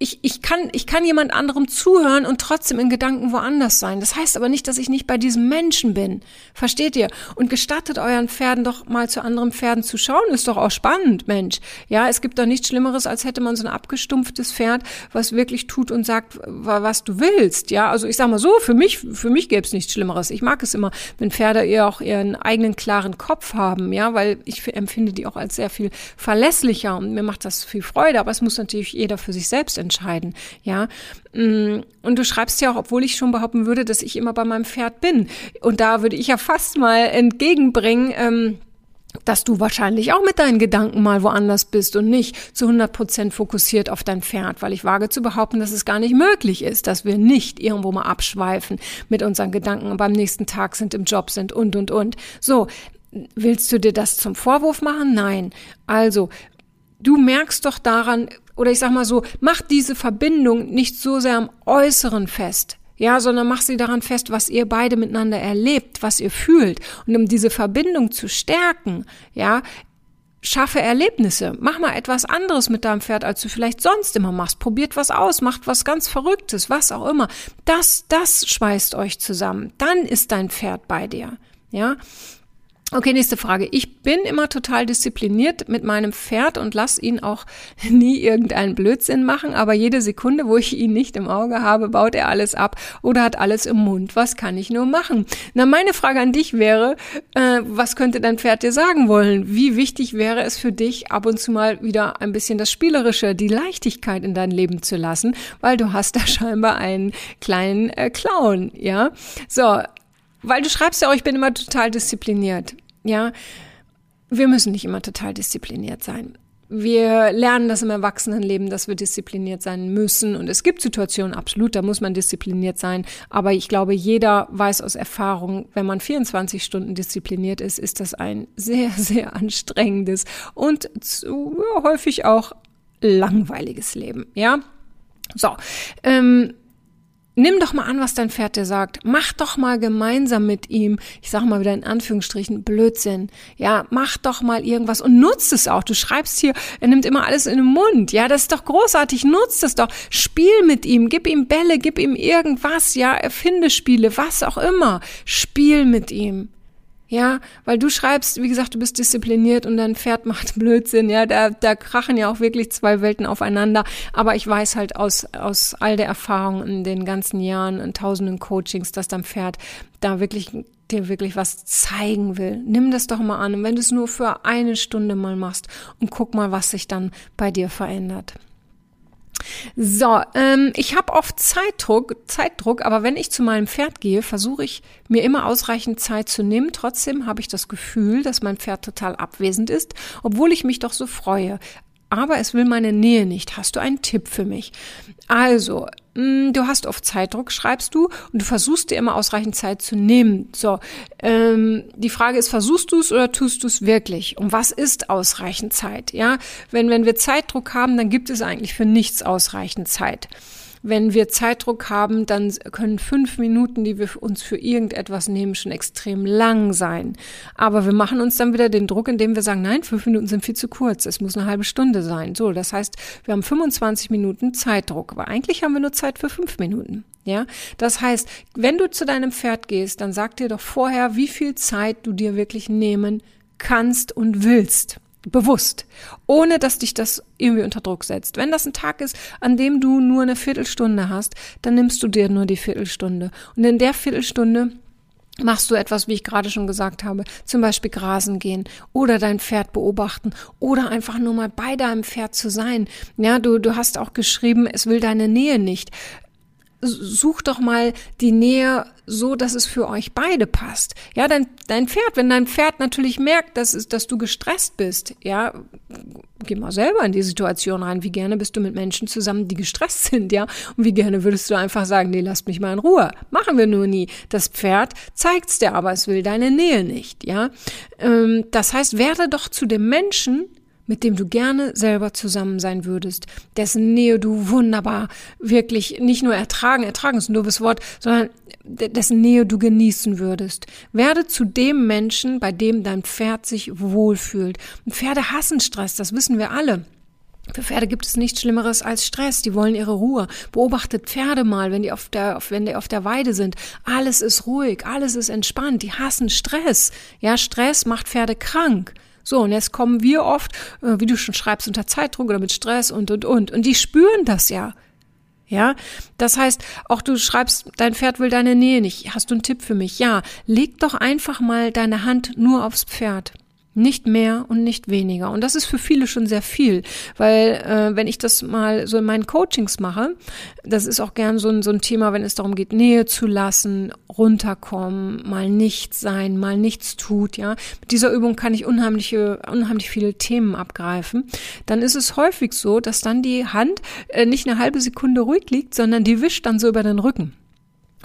ich, 0.01 0.21
ich, 0.23 0.43
kann, 0.43 0.69
ich 0.73 0.87
kann 0.87 1.05
jemand 1.05 1.33
anderem 1.33 1.67
zuhören 1.67 2.25
und 2.25 2.41
trotzdem 2.41 2.79
in 2.79 2.89
Gedanken 2.89 3.33
woanders 3.33 3.81
sein. 3.81 3.99
Das 3.99 4.15
heißt 4.15 4.37
aber 4.37 4.49
nicht, 4.49 4.69
dass 4.69 4.79
ich 4.79 4.89
nicht 4.89 5.09
bei 5.09 5.19
diesem 5.19 5.49
Menschen 5.49 5.93
bin. 5.93 6.23
Versteht 6.55 6.95
ihr? 6.95 7.09
Und 7.35 7.51
gestattet 7.51 7.99
euren 7.99 8.29
Pferden 8.29 8.63
doch 8.63 8.87
mal 8.87 9.09
zu 9.09 9.23
anderen 9.23 9.51
Pferden 9.51 9.83
zu 9.83 9.99
schauen. 9.99 10.23
Ist 10.31 10.47
doch 10.47 10.57
auch 10.57 10.71
spannend, 10.71 11.27
Mensch. 11.27 11.59
Ja, 11.89 12.09
es 12.09 12.21
gibt 12.21 12.39
doch 12.39 12.47
nichts 12.47 12.69
Schlimmeres, 12.69 13.09
als 13.09 13.25
hätte 13.25 13.41
man 13.41 13.57
so 13.57 13.65
ein 13.65 13.73
abgestumpftes 13.73 14.53
Pferd, 14.53 14.83
was 15.13 15.33
wirklich 15.33 15.67
tut 15.67 15.91
und 15.91 16.07
sagt, 16.07 16.39
was 16.47 17.03
du 17.03 17.19
willst. 17.19 17.73
Ja, 17.73 17.91
also 17.91 18.07
ich 18.07 18.17
sag 18.17 18.31
mal 18.31 18.39
so, 18.39 18.53
für 18.61 18.75
mich, 18.75 18.99
für 18.99 19.31
mich 19.31 19.49
gäbe 19.49 19.67
es 19.67 19.73
nichts 19.73 19.93
Schlimmeres. 19.93 20.31
Ich 20.31 20.43
mag 20.43 20.63
es 20.63 20.75
immer, 20.75 20.93
wenn 21.19 21.33
Pferde 21.33 21.65
eher 21.65 21.89
auch 21.89 22.01
ihren 22.01 22.37
eigenen 22.37 22.77
klaren 22.77 23.19
Kopf 23.19 23.55
haben. 23.55 23.93
Ja, 23.93 24.15
weil 24.15 24.39
ich 24.45 24.73
empfinde 24.77 25.13
die 25.13 25.27
auch 25.27 25.37
als 25.37 25.57
sehr 25.57 25.71
viel 25.71 25.91
verlässlicher 26.17 26.97
und 26.97 27.15
mir 27.15 27.25
macht 27.25 27.45
das 27.45 27.65
viel 27.65 27.83
Freude. 27.83 28.21
Aber 28.21 28.31
es 28.31 28.43
muss 28.43 28.59
natürlich 28.59 28.93
jeder 28.93 29.19
für 29.19 29.33
sich 29.33 29.49
selbst 29.49 29.77
entscheiden 29.77 29.88
entscheiden, 29.89 30.35
ja. 30.63 30.89
Mm, 31.33 31.81
und 32.03 32.19
du 32.19 32.25
schreibst 32.25 32.61
ja 32.61 32.71
auch, 32.71 32.77
obwohl 32.77 33.05
ich 33.05 33.17
schon 33.17 33.33
behaupten 33.33 33.65
würde, 33.65 33.85
dass 33.85 34.03
ich 34.03 34.17
immer 34.17 34.35
bei 34.35 34.45
meinem 34.45 34.67
Pferd 34.67 35.01
bin. 35.01 35.29
Und 35.63 35.81
da 35.81 36.03
würde 36.03 36.17
ich 36.17 36.27
ja 36.27 36.37
fast 36.37 36.77
mal 36.77 37.07
entgegenbringen, 37.07 38.13
ähm, 38.15 38.59
dass 39.25 39.45
du 39.45 39.59
wahrscheinlich 39.59 40.13
auch 40.13 40.23
mit 40.23 40.39
deinen 40.39 40.59
Gedanken 40.59 41.03
mal 41.03 41.23
woanders 41.23 41.65
bist 41.65 41.97
und 41.97 42.09
nicht 42.09 42.57
zu 42.57 42.67
100 42.67 42.93
Prozent 42.93 43.35
fokussiert 43.35 43.89
auf 43.91 44.05
dein 44.05 44.21
Pferd, 44.21 44.61
weil 44.61 44.73
ich 44.73 44.85
wage 44.85 45.09
zu 45.09 45.23
behaupten, 45.23 45.61
dass 45.61 45.73
es 45.73 45.85
gar 45.85 45.99
nicht 45.99 46.15
möglich 46.15 46.63
ist, 46.63 46.87
dass 46.87 47.05
wir 47.05 47.17
nicht 47.17 47.59
irgendwo 47.61 47.91
mal 47.91 48.03
abschweifen 48.03 48.79
mit 49.09 49.23
unseren 49.23 49.51
Gedanken 49.51 49.91
und 49.91 49.97
beim 49.97 50.13
nächsten 50.13 50.47
Tag 50.47 50.77
sind 50.77 50.95
im 50.95 51.05
Job 51.05 51.31
sind 51.31 51.53
und, 51.53 51.75
und, 51.75 51.91
und. 51.91 52.17
So, 52.41 52.67
willst 53.35 53.73
du 53.73 53.81
dir 53.81 53.93
das 53.93 54.19
zum 54.19 54.35
Vorwurf 54.35 54.83
machen? 54.83 55.15
Nein. 55.15 55.51
Also, 55.87 56.29
du 57.01 57.17
merkst 57.17 57.65
doch 57.65 57.79
daran, 57.79 58.29
oder 58.59 58.71
ich 58.71 58.79
sag 58.79 58.91
mal 58.91 59.05
so, 59.05 59.23
mach 59.41 59.61
diese 59.61 59.95
Verbindung 59.95 60.71
nicht 60.71 61.01
so 61.01 61.21
sehr 61.21 61.37
am 61.37 61.51
Äußeren 61.65 62.29
fest. 62.29 62.77
Ja, 62.97 63.21
sondern 63.21 63.47
mach 63.47 63.63
sie 63.63 63.77
daran 63.77 64.03
fest, 64.03 64.31
was 64.33 64.49
ihr 64.49 64.67
beide 64.67 64.97
miteinander 64.97 65.39
erlebt, 65.39 66.03
was 66.03 66.19
ihr 66.19 66.33
fühlt. 66.33 66.81
Und 67.07 67.15
um 67.15 67.27
diese 67.27 67.49
Verbindung 67.49 68.11
zu 68.11 68.29
stärken, 68.29 69.07
ja, 69.35 69.63
schaffe 70.43 70.81
Erlebnisse. 70.81 71.53
Mach 71.61 71.79
mal 71.79 71.95
etwas 71.95 72.25
anderes 72.25 72.69
mit 72.69 72.85
deinem 72.85 73.01
Pferd, 73.01 73.25
als 73.25 73.41
du 73.41 73.49
vielleicht 73.49 73.81
sonst 73.81 74.17
immer 74.17 74.33
machst. 74.33 74.59
Probiert 74.59 74.97
was 74.97 75.13
aus, 75.13 75.41
macht 75.43 75.69
was 75.69 75.85
ganz 75.85 76.09
Verrücktes, 76.09 76.71
was 76.71 76.91
auch 76.91 77.07
immer. 77.07 77.29
Das, 77.65 78.05
das 78.09 78.47
schweißt 78.49 78.97
euch 78.97 79.21
zusammen. 79.21 79.73
Dann 79.79 79.99
ist 79.99 80.33
dein 80.33 80.51
Pferd 80.51 80.89
bei 80.89 81.07
dir. 81.07 81.37
Ja, 81.71 81.97
Okay, 82.91 83.13
nächste 83.13 83.37
Frage. 83.37 83.69
Ich 83.71 84.01
bin 84.01 84.21
immer 84.21 84.49
total 84.49 84.87
diszipliniert 84.87 85.69
mit 85.69 85.85
meinem 85.85 86.11
Pferd 86.11 86.57
und 86.57 86.73
lass 86.73 86.99
ihn 86.99 87.21
auch 87.21 87.45
nie 87.91 88.19
irgendeinen 88.19 88.75
Blödsinn 88.75 89.25
machen, 89.25 89.53
aber 89.53 89.75
jede 89.75 90.01
Sekunde, 90.01 90.47
wo 90.47 90.57
ich 90.57 90.75
ihn 90.75 90.95
nicht 90.95 91.15
im 91.17 91.29
Auge 91.29 91.61
habe, 91.61 91.91
baut 91.91 92.15
er 92.15 92.29
alles 92.29 92.55
ab 92.55 92.77
oder 93.03 93.23
hat 93.23 93.39
alles 93.39 93.67
im 93.67 93.77
Mund. 93.77 94.17
Was 94.17 94.37
kann 94.37 94.57
ich 94.57 94.71
nur 94.71 94.87
machen? 94.87 95.27
Na, 95.53 95.67
meine 95.67 95.93
Frage 95.93 96.21
an 96.21 96.33
dich 96.33 96.55
wäre, 96.55 96.97
äh, 97.35 97.61
was 97.63 97.95
könnte 97.95 98.23
dein 98.23 98.39
Pferd 98.39 98.63
dir 98.63 98.73
sagen 98.73 99.07
wollen? 99.07 99.55
Wie 99.55 99.77
wichtig 99.77 100.15
wäre 100.15 100.41
es 100.41 100.57
für 100.57 100.73
dich, 100.73 101.13
ab 101.13 101.27
und 101.27 101.39
zu 101.39 101.53
mal 101.53 101.83
wieder 101.83 102.23
ein 102.23 102.33
bisschen 102.33 102.57
das 102.57 102.73
Spielerische, 102.73 103.35
die 103.35 103.49
Leichtigkeit 103.49 104.25
in 104.25 104.33
dein 104.33 104.51
Leben 104.51 104.81
zu 104.81 104.97
lassen, 104.97 105.37
weil 105.61 105.77
du 105.77 105.93
hast 105.93 106.17
da 106.17 106.21
scheinbar 106.27 106.77
einen 106.77 107.13
kleinen 107.43 107.91
äh, 107.91 108.09
Clown, 108.09 108.73
ja? 108.75 109.11
So, 109.47 109.83
weil 110.43 110.63
du 110.63 110.71
schreibst 110.71 111.03
ja 111.03 111.11
auch, 111.11 111.15
ich 111.15 111.25
bin 111.25 111.35
immer 111.35 111.53
total 111.53 111.91
diszipliniert. 111.91 112.75
Ja, 113.05 113.33
wir 114.31 114.49
müssen 114.49 114.73
nicht 114.73 114.85
immer 114.85 115.03
total 115.03 115.35
diszipliniert 115.35 116.03
sein. 116.03 116.37
Wir 116.71 117.33
lernen 117.33 117.69
das 117.69 117.81
im 117.81 117.89
Erwachsenenleben, 117.89 118.69
dass 118.69 118.89
wir 118.89 118.95
diszipliniert 118.95 119.63
sein 119.63 119.95
müssen. 119.95 120.37
Und 120.37 120.51
es 120.51 120.63
gibt 120.63 120.83
Situationen, 120.83 121.33
absolut, 121.33 121.75
da 121.75 121.81
muss 121.81 122.03
man 122.03 122.13
diszipliniert 122.13 122.79
sein. 122.79 123.07
Aber 123.31 123.55
ich 123.55 123.69
glaube, 123.69 123.95
jeder 123.95 124.49
weiß 124.51 124.83
aus 124.83 124.95
Erfahrung, 124.95 125.69
wenn 125.73 125.87
man 125.87 126.01
24 126.01 126.63
Stunden 126.63 126.95
diszipliniert 126.95 127.63
ist, 127.63 127.79
ist 127.79 128.01
das 128.01 128.13
ein 128.13 128.49
sehr, 128.57 128.91
sehr 128.91 129.35
anstrengendes 129.35 130.25
und 130.53 130.91
zu, 131.03 131.57
häufig 131.83 132.27
auch 132.27 132.53
langweiliges 133.01 133.95
Leben. 133.95 134.27
Ja, 134.35 134.61
so. 135.35 135.57
Ähm, 136.03 136.53
Nimm 137.39 137.61
doch 137.61 137.73
mal 137.73 137.85
an, 137.85 138.01
was 138.01 138.15
dein 138.15 138.31
Pferd 138.31 138.57
dir 138.57 138.65
sagt. 138.65 138.99
Mach 139.05 139.33
doch 139.33 139.57
mal 139.57 139.79
gemeinsam 139.79 140.45
mit 140.45 140.71
ihm, 140.71 140.99
ich 141.23 141.31
sag 141.31 141.45
mal 141.45 141.61
wieder 141.61 141.73
in 141.73 141.85
Anführungsstrichen, 141.85 142.65
Blödsinn. 142.65 143.31
Ja, 143.57 143.87
mach 143.91 144.17
doch 144.17 144.43
mal 144.43 144.67
irgendwas 144.67 145.01
und 145.01 145.21
nutzt 145.21 145.53
es 145.53 145.69
auch. 145.69 145.85
Du 145.85 145.95
schreibst 145.95 146.41
hier, 146.41 146.53
er 146.81 146.89
nimmt 146.89 147.07
immer 147.07 147.25
alles 147.25 147.47
in 147.47 147.59
den 147.59 147.65
Mund. 147.65 148.11
Ja, 148.11 148.27
das 148.27 148.43
ist 148.43 148.53
doch 148.53 148.65
großartig. 148.65 149.23
Nutzt 149.23 149.63
es 149.63 149.77
doch. 149.77 149.87
Spiel 150.11 150.65
mit 150.67 150.85
ihm, 150.85 151.09
gib 151.09 151.29
ihm 151.29 151.47
Bälle, 151.47 151.79
gib 151.79 152.01
ihm 152.01 152.17
irgendwas. 152.17 152.97
Ja, 152.97 153.15
erfinde 153.15 153.71
Spiele, 153.71 154.17
was 154.17 154.43
auch 154.43 154.59
immer. 154.59 154.99
Spiel 155.25 155.85
mit 155.85 156.11
ihm. 156.11 156.49
Ja, 157.11 157.41
weil 157.65 157.79
du 157.79 157.89
schreibst, 157.89 158.41
wie 158.43 158.49
gesagt, 158.49 158.75
du 158.75 158.79
bist 158.79 158.99
diszipliniert 158.99 159.65
und 159.65 159.79
dein 159.79 159.97
Pferd 159.97 160.27
macht 160.27 160.59
Blödsinn. 160.59 161.09
Ja, 161.09 161.25
da, 161.25 161.51
da 161.51 161.75
krachen 161.75 162.17
ja 162.19 162.31
auch 162.31 162.41
wirklich 162.41 162.71
zwei 162.71 163.01
Welten 163.01 163.27
aufeinander. 163.27 163.85
Aber 164.13 164.37
ich 164.37 164.47
weiß 164.47 164.77
halt 164.77 164.97
aus, 164.97 165.27
aus 165.35 165.75
all 165.75 165.97
der 165.97 166.07
Erfahrung 166.07 166.63
in 166.67 166.85
den 166.85 167.05
ganzen 167.07 167.41
Jahren 167.41 167.81
und 167.81 167.97
tausenden 167.97 168.39
Coachings, 168.39 168.93
dass 168.93 169.09
dein 169.09 169.25
Pferd 169.25 169.57
da 170.01 170.21
wirklich 170.21 170.53
dir 170.91 171.09
wirklich 171.09 171.37
was 171.37 171.65
zeigen 171.65 172.39
will, 172.39 172.63
nimm 172.65 172.91
das 172.91 173.07
doch 173.07 173.19
mal 173.19 173.39
an. 173.39 173.55
Und 173.55 173.65
wenn 173.65 173.75
du 173.75 173.81
es 173.81 173.91
nur 173.91 174.09
für 174.09 174.45
eine 174.45 174.77
Stunde 174.77 175.15
mal 175.15 175.37
machst 175.37 175.69
und 176.01 176.11
guck 176.11 176.35
mal, 176.35 176.51
was 176.51 176.71
sich 176.71 176.89
dann 176.89 177.13
bei 177.37 177.51
dir 177.51 177.69
verändert. 177.69 178.35
So, 179.77 180.21
ähm, 180.35 180.73
ich 180.75 180.97
habe 180.97 181.13
oft 181.13 181.39
Zeitdruck, 181.41 182.17
Zeitdruck, 182.27 182.85
aber 182.85 183.03
wenn 183.03 183.17
ich 183.17 183.31
zu 183.31 183.43
meinem 183.43 183.67
Pferd 183.67 184.01
gehe, 184.01 184.23
versuche 184.23 184.65
ich 184.65 184.83
mir 185.09 185.23
immer 185.23 185.47
ausreichend 185.47 186.01
Zeit 186.01 186.29
zu 186.29 186.43
nehmen. 186.43 186.73
Trotzdem 186.73 187.27
habe 187.27 187.41
ich 187.41 187.49
das 187.49 187.69
Gefühl, 187.69 188.23
dass 188.23 188.43
mein 188.43 188.57
Pferd 188.57 188.85
total 188.85 189.17
abwesend 189.17 189.71
ist, 189.71 189.95
obwohl 190.23 190.53
ich 190.53 190.65
mich 190.65 190.79
doch 190.79 190.93
so 190.93 191.07
freue 191.07 191.59
aber 192.11 192.39
es 192.39 192.55
will 192.55 192.65
meine 192.65 192.93
Nähe 192.93 193.27
nicht. 193.27 193.57
Hast 193.57 193.77
du 193.77 193.81
einen 193.81 194.03
Tipp 194.03 194.29
für 194.29 194.45
mich? 194.45 194.73
Also, 195.27 195.87
mh, 196.15 196.49
mm, 196.49 196.53
du 196.53 196.67
hast 196.67 196.87
oft 196.87 197.05
Zeitdruck, 197.05 197.53
schreibst 197.53 197.95
du, 197.95 198.07
und 198.33 198.43
du 198.43 198.45
versuchst 198.45 198.91
dir 198.91 198.97
immer 198.97 199.15
ausreichend 199.15 199.55
Zeit 199.55 199.83
zu 199.83 199.95
nehmen. 199.97 200.49
So, 200.55 200.81
ähm, 201.21 201.85
die 201.97 202.11
Frage 202.11 202.39
ist, 202.39 202.49
versuchst 202.49 202.93
du 202.93 203.01
es 203.01 203.13
oder 203.13 203.31
tust 203.31 203.63
du 203.63 203.67
es 203.67 203.83
wirklich? 203.83 204.39
Und 204.39 204.53
was 204.53 204.71
ist 204.71 205.11
ausreichend 205.11 205.73
Zeit? 205.73 206.13
Ja, 206.13 206.39
wenn, 206.71 206.89
wenn 206.89 207.05
wir 207.05 207.15
Zeitdruck 207.15 207.75
haben, 207.75 207.97
dann 207.97 208.09
gibt 208.09 208.31
es 208.31 208.43
eigentlich 208.43 208.75
für 208.75 208.87
nichts 208.87 209.23
ausreichend 209.23 209.89
Zeit. 209.89 210.29
Wenn 210.83 211.15
wir 211.15 211.29
Zeitdruck 211.29 211.91
haben, 211.91 212.27
dann 212.27 212.53
können 212.73 212.99
fünf 212.99 213.39
Minuten, 213.39 213.85
die 213.85 213.99
wir 213.99 214.09
uns 214.21 214.43
für 214.43 214.57
irgendetwas 214.57 215.29
nehmen, 215.29 215.55
schon 215.55 215.73
extrem 215.73 216.25
lang 216.25 216.73
sein. 216.73 217.17
Aber 217.55 217.85
wir 217.85 217.93
machen 217.93 218.21
uns 218.21 218.37
dann 218.37 218.53
wieder 218.53 218.69
den 218.69 218.87
Druck, 218.87 219.09
indem 219.09 219.35
wir 219.35 219.43
sagen, 219.43 219.63
nein, 219.63 219.83
fünf 219.83 220.07
Minuten 220.07 220.27
sind 220.27 220.45
viel 220.45 220.57
zu 220.57 220.69
kurz. 220.69 221.07
Es 221.07 221.21
muss 221.21 221.37
eine 221.37 221.47
halbe 221.47 221.65
Stunde 221.65 222.03
sein. 222.03 222.35
So, 222.35 222.53
das 222.53 222.73
heißt, 222.73 222.97
wir 223.25 223.33
haben 223.33 223.43
25 223.43 224.11
Minuten 224.11 224.55
Zeitdruck. 224.55 225.13
Aber 225.13 225.29
eigentlich 225.29 225.63
haben 225.63 225.73
wir 225.73 225.81
nur 225.81 225.93
Zeit 225.93 226.19
für 226.19 226.29
fünf 226.29 226.59
Minuten. 226.59 227.05
Ja, 227.25 227.47
das 227.77 228.01
heißt, 228.01 228.27
wenn 228.55 228.79
du 228.79 228.91
zu 228.91 229.05
deinem 229.05 229.33
Pferd 229.33 229.69
gehst, 229.69 230.01
dann 230.01 230.15
sag 230.15 230.37
dir 230.37 230.49
doch 230.49 230.61
vorher, 230.61 231.15
wie 231.15 231.29
viel 231.29 231.55
Zeit 231.55 231.99
du 232.05 232.15
dir 232.15 232.37
wirklich 232.37 232.71
nehmen 232.71 233.23
kannst 233.59 234.17
und 234.17 234.45
willst 234.45 234.99
bewusst, 235.31 235.87
ohne 236.27 236.59
dass 236.59 236.79
dich 236.79 236.95
das 236.95 237.23
irgendwie 237.37 237.63
unter 237.63 237.81
Druck 237.81 238.05
setzt. 238.05 238.37
Wenn 238.37 238.51
das 238.51 238.67
ein 238.67 238.73
Tag 238.73 239.01
ist, 239.01 239.17
an 239.41 239.57
dem 239.57 239.81
du 239.81 240.01
nur 240.01 240.23
eine 240.23 240.37
Viertelstunde 240.37 241.09
hast, 241.09 241.35
dann 241.63 241.75
nimmst 241.75 242.03
du 242.03 242.09
dir 242.09 242.29
nur 242.29 242.47
die 242.47 242.57
Viertelstunde. 242.57 243.31
Und 243.57 243.65
in 243.65 243.79
der 243.79 243.95
Viertelstunde 243.95 244.73
machst 245.43 245.71
du 245.71 245.75
etwas, 245.75 246.09
wie 246.09 246.15
ich 246.15 246.25
gerade 246.25 246.51
schon 246.51 246.67
gesagt 246.67 247.05
habe, 247.05 247.25
zum 247.45 247.61
Beispiel 247.61 247.91
grasen 247.91 248.39
gehen 248.39 248.65
oder 248.93 249.19
dein 249.19 249.39
Pferd 249.39 249.73
beobachten 249.73 250.33
oder 250.59 250.91
einfach 250.91 251.19
nur 251.19 251.35
mal 251.35 251.49
bei 251.49 251.77
deinem 251.77 252.05
Pferd 252.05 252.35
zu 252.35 252.51
sein. 252.51 252.89
Ja, 253.17 253.39
du, 253.39 253.59
du 253.59 253.77
hast 253.77 253.99
auch 253.99 254.13
geschrieben, 254.13 254.67
es 254.67 254.87
will 254.87 255.01
deine 255.01 255.29
Nähe 255.29 255.59
nicht 255.59 255.91
such 256.81 257.43
doch 257.43 257.59
mal 257.59 257.93
die 258.21 258.33
Nähe 258.33 258.87
so, 259.05 259.35
dass 259.35 259.55
es 259.55 259.67
für 259.67 259.89
euch 259.89 260.13
beide 260.13 260.47
passt. 260.47 260.95
Ja, 261.17 261.27
dein, 261.27 261.47
dein 261.67 261.89
Pferd, 261.89 262.17
wenn 262.17 262.29
dein 262.29 262.47
Pferd 262.47 262.79
natürlich 262.79 263.19
merkt, 263.19 263.57
dass, 263.57 263.75
es, 263.75 263.89
dass 263.89 264.07
du 264.07 264.19
gestresst 264.19 264.77
bist, 264.77 265.15
ja, 265.23 265.55
geh 266.45 266.55
mal 266.55 266.71
selber 266.71 267.05
in 267.05 267.13
die 267.13 267.23
Situation 267.23 267.83
rein. 267.83 268.03
Wie 268.03 268.13
gerne 268.13 268.37
bist 268.37 268.57
du 268.57 268.61
mit 268.61 268.75
Menschen 268.75 269.09
zusammen, 269.09 269.49
die 269.49 269.57
gestresst 269.57 270.05
sind, 270.05 270.31
ja? 270.31 270.47
Und 270.77 270.85
wie 270.85 270.93
gerne 270.93 271.25
würdest 271.25 271.51
du 271.51 271.57
einfach 271.57 271.85
sagen, 271.85 272.11
nee, 272.11 272.21
lasst 272.21 272.47
mich 272.47 272.61
mal 272.61 272.73
in 272.73 272.79
Ruhe. 272.79 273.11
Machen 273.31 273.59
wir 273.59 273.67
nur 273.67 273.87
nie. 273.87 274.09
Das 274.29 274.49
Pferd 274.49 274.93
zeigt's 275.15 275.59
dir, 275.59 275.75
aber 275.75 275.93
es 275.93 276.07
will 276.07 276.23
deine 276.23 276.51
Nähe 276.51 276.85
nicht, 276.85 277.27
ja? 277.27 277.51
Ähm, 277.99 278.45
das 278.51 278.73
heißt, 278.73 278.99
werde 278.99 279.29
doch 279.29 279.49
zu 279.49 279.67
dem 279.67 279.89
Menschen, 279.89 280.49
mit 280.89 281.05
dem 281.05 281.15
du 281.15 281.29
gerne 281.29 281.77
selber 281.77 282.13
zusammen 282.13 282.59
sein 282.59 282.85
würdest, 282.85 283.27
dessen 283.57 283.95
Nähe 283.95 284.19
du 284.19 284.49
wunderbar 284.49 285.09
wirklich 285.39 286.01
nicht 286.01 286.25
nur 286.25 286.35
ertragen, 286.35 286.83
ertragen 286.83 287.19
ist 287.19 287.29
ein 287.29 287.35
doofes 287.35 287.61
Wort, 287.61 287.81
sondern 288.01 288.31
dessen 288.65 289.21
Nähe 289.21 289.47
du 289.47 289.59
genießen 289.59 290.19
würdest. 290.19 290.67
Werde 290.93 291.27
zu 291.27 291.45
dem 291.45 291.87
Menschen, 291.87 292.41
bei 292.41 292.51
dem 292.51 292.83
dein 292.83 293.03
Pferd 293.03 293.47
sich 293.47 293.79
wohlfühlt. 293.79 294.59
Und 294.85 294.95
Pferde 294.95 295.31
hassen 295.31 295.61
Stress, 295.61 295.95
das 295.95 296.13
wissen 296.13 296.39
wir 296.39 296.51
alle. 296.51 296.85
Für 297.55 297.63
Pferde 297.63 297.87
gibt 297.87 298.05
es 298.05 298.17
nichts 298.17 298.43
Schlimmeres 298.43 298.83
als 298.83 299.07
Stress. 299.07 299.41
Die 299.41 299.55
wollen 299.55 299.75
ihre 299.75 299.93
Ruhe. 299.93 300.27
Beobachtet 300.53 301.07
Pferde 301.07 301.45
mal, 301.45 301.73
wenn 301.73 301.83
die 301.83 301.93
auf 301.93 302.11
der, 302.11 302.39
wenn 302.51 302.67
die 302.67 302.75
auf 302.75 302.89
der 302.89 303.05
Weide 303.05 303.33
sind. 303.33 303.57
Alles 303.85 304.21
ist 304.21 304.47
ruhig, 304.47 304.85
alles 304.85 305.17
ist 305.17 305.31
entspannt. 305.31 305.83
Die 305.83 305.93
hassen 305.93 306.29
Stress. 306.29 306.93
Ja, 307.21 307.39
Stress 307.39 307.87
macht 307.87 308.07
Pferde 308.07 308.35
krank. 308.35 308.93
So, 309.29 309.41
und 309.41 309.53
jetzt 309.53 309.73
kommen 309.73 310.03
wir 310.03 310.25
oft, 310.25 310.53
äh, 310.81 310.99
wie 311.01 311.05
du 311.05 311.19
schon 311.19 311.35
schreibst, 311.35 311.69
unter 311.69 311.87
Zeitdruck 311.87 312.31
oder 312.31 312.39
mit 312.39 312.51
Stress 312.51 312.91
und, 312.91 313.11
und, 313.11 313.27
und. 313.27 313.51
Und 313.51 313.67
die 313.67 313.75
spüren 313.75 314.25
das 314.25 314.49
ja. 314.49 314.73
Ja, 315.47 315.77
das 316.17 316.39
heißt, 316.39 316.65
auch 316.87 317.03
du 317.03 317.19
schreibst, 317.19 317.71
dein 317.77 317.95
Pferd 317.95 318.21
will 318.21 318.31
deine 318.31 318.55
Nähe 318.55 318.81
nicht. 318.81 319.15
Hast 319.15 319.31
du 319.31 319.35
einen 319.35 319.43
Tipp 319.43 319.61
für 319.61 319.75
mich? 319.75 319.99
Ja, 319.99 320.23
leg 320.47 320.79
doch 320.79 320.95
einfach 320.95 321.41
mal 321.41 321.73
deine 321.73 322.07
Hand 322.07 322.39
nur 322.39 322.65
aufs 322.65 322.85
Pferd. 322.85 323.35
Nicht 323.79 324.09
mehr 324.09 324.45
und 324.49 324.65
nicht 324.65 324.89
weniger. 324.89 325.31
Und 325.31 325.41
das 325.41 325.55
ist 325.55 325.67
für 325.67 325.79
viele 325.79 326.09
schon 326.09 326.27
sehr 326.27 326.43
viel, 326.43 326.83
weil 327.17 327.63
äh, 327.65 327.95
wenn 327.95 328.09
ich 328.09 328.19
das 328.19 328.43
mal 328.43 328.89
so 328.89 328.99
in 328.99 329.05
meinen 329.05 329.29
Coachings 329.29 329.79
mache, 329.79 330.17
das 330.65 330.85
ist 330.85 330.99
auch 330.99 331.15
gern 331.15 331.39
so 331.39 331.49
ein, 331.49 331.63
so 331.63 331.71
ein 331.71 331.81
Thema, 331.81 332.13
wenn 332.13 332.25
es 332.25 332.35
darum 332.35 332.57
geht, 332.57 332.73
Nähe 332.73 333.07
zu 333.07 333.29
lassen, 333.29 333.93
runterkommen, 334.09 335.23
mal 335.25 335.49
nichts 335.49 336.01
sein, 336.01 336.39
mal 336.39 336.57
nichts 336.57 336.97
tut, 336.97 337.37
ja. 337.37 337.51
Mit 337.81 337.93
dieser 337.93 338.11
Übung 338.11 338.35
kann 338.35 338.53
ich 338.53 338.67
unheimliche, 338.67 339.41
unheimlich 339.49 339.91
viele 339.91 340.15
Themen 340.15 340.57
abgreifen. 340.57 341.29
Dann 341.67 341.81
ist 341.81 341.95
es 341.95 342.17
häufig 342.17 342.55
so, 342.55 342.81
dass 342.81 343.01
dann 343.01 343.23
die 343.23 343.47
Hand 343.47 343.81
äh, 344.09 344.27
nicht 344.27 344.49
eine 344.49 344.59
halbe 344.59 344.81
Sekunde 344.81 345.21
ruhig 345.21 345.51
liegt, 345.51 345.77
sondern 345.77 346.03
die 346.03 346.21
wischt 346.21 346.47
dann 346.47 346.59
so 346.59 346.67
über 346.67 346.83
den 346.83 346.99
Rücken. 346.99 347.35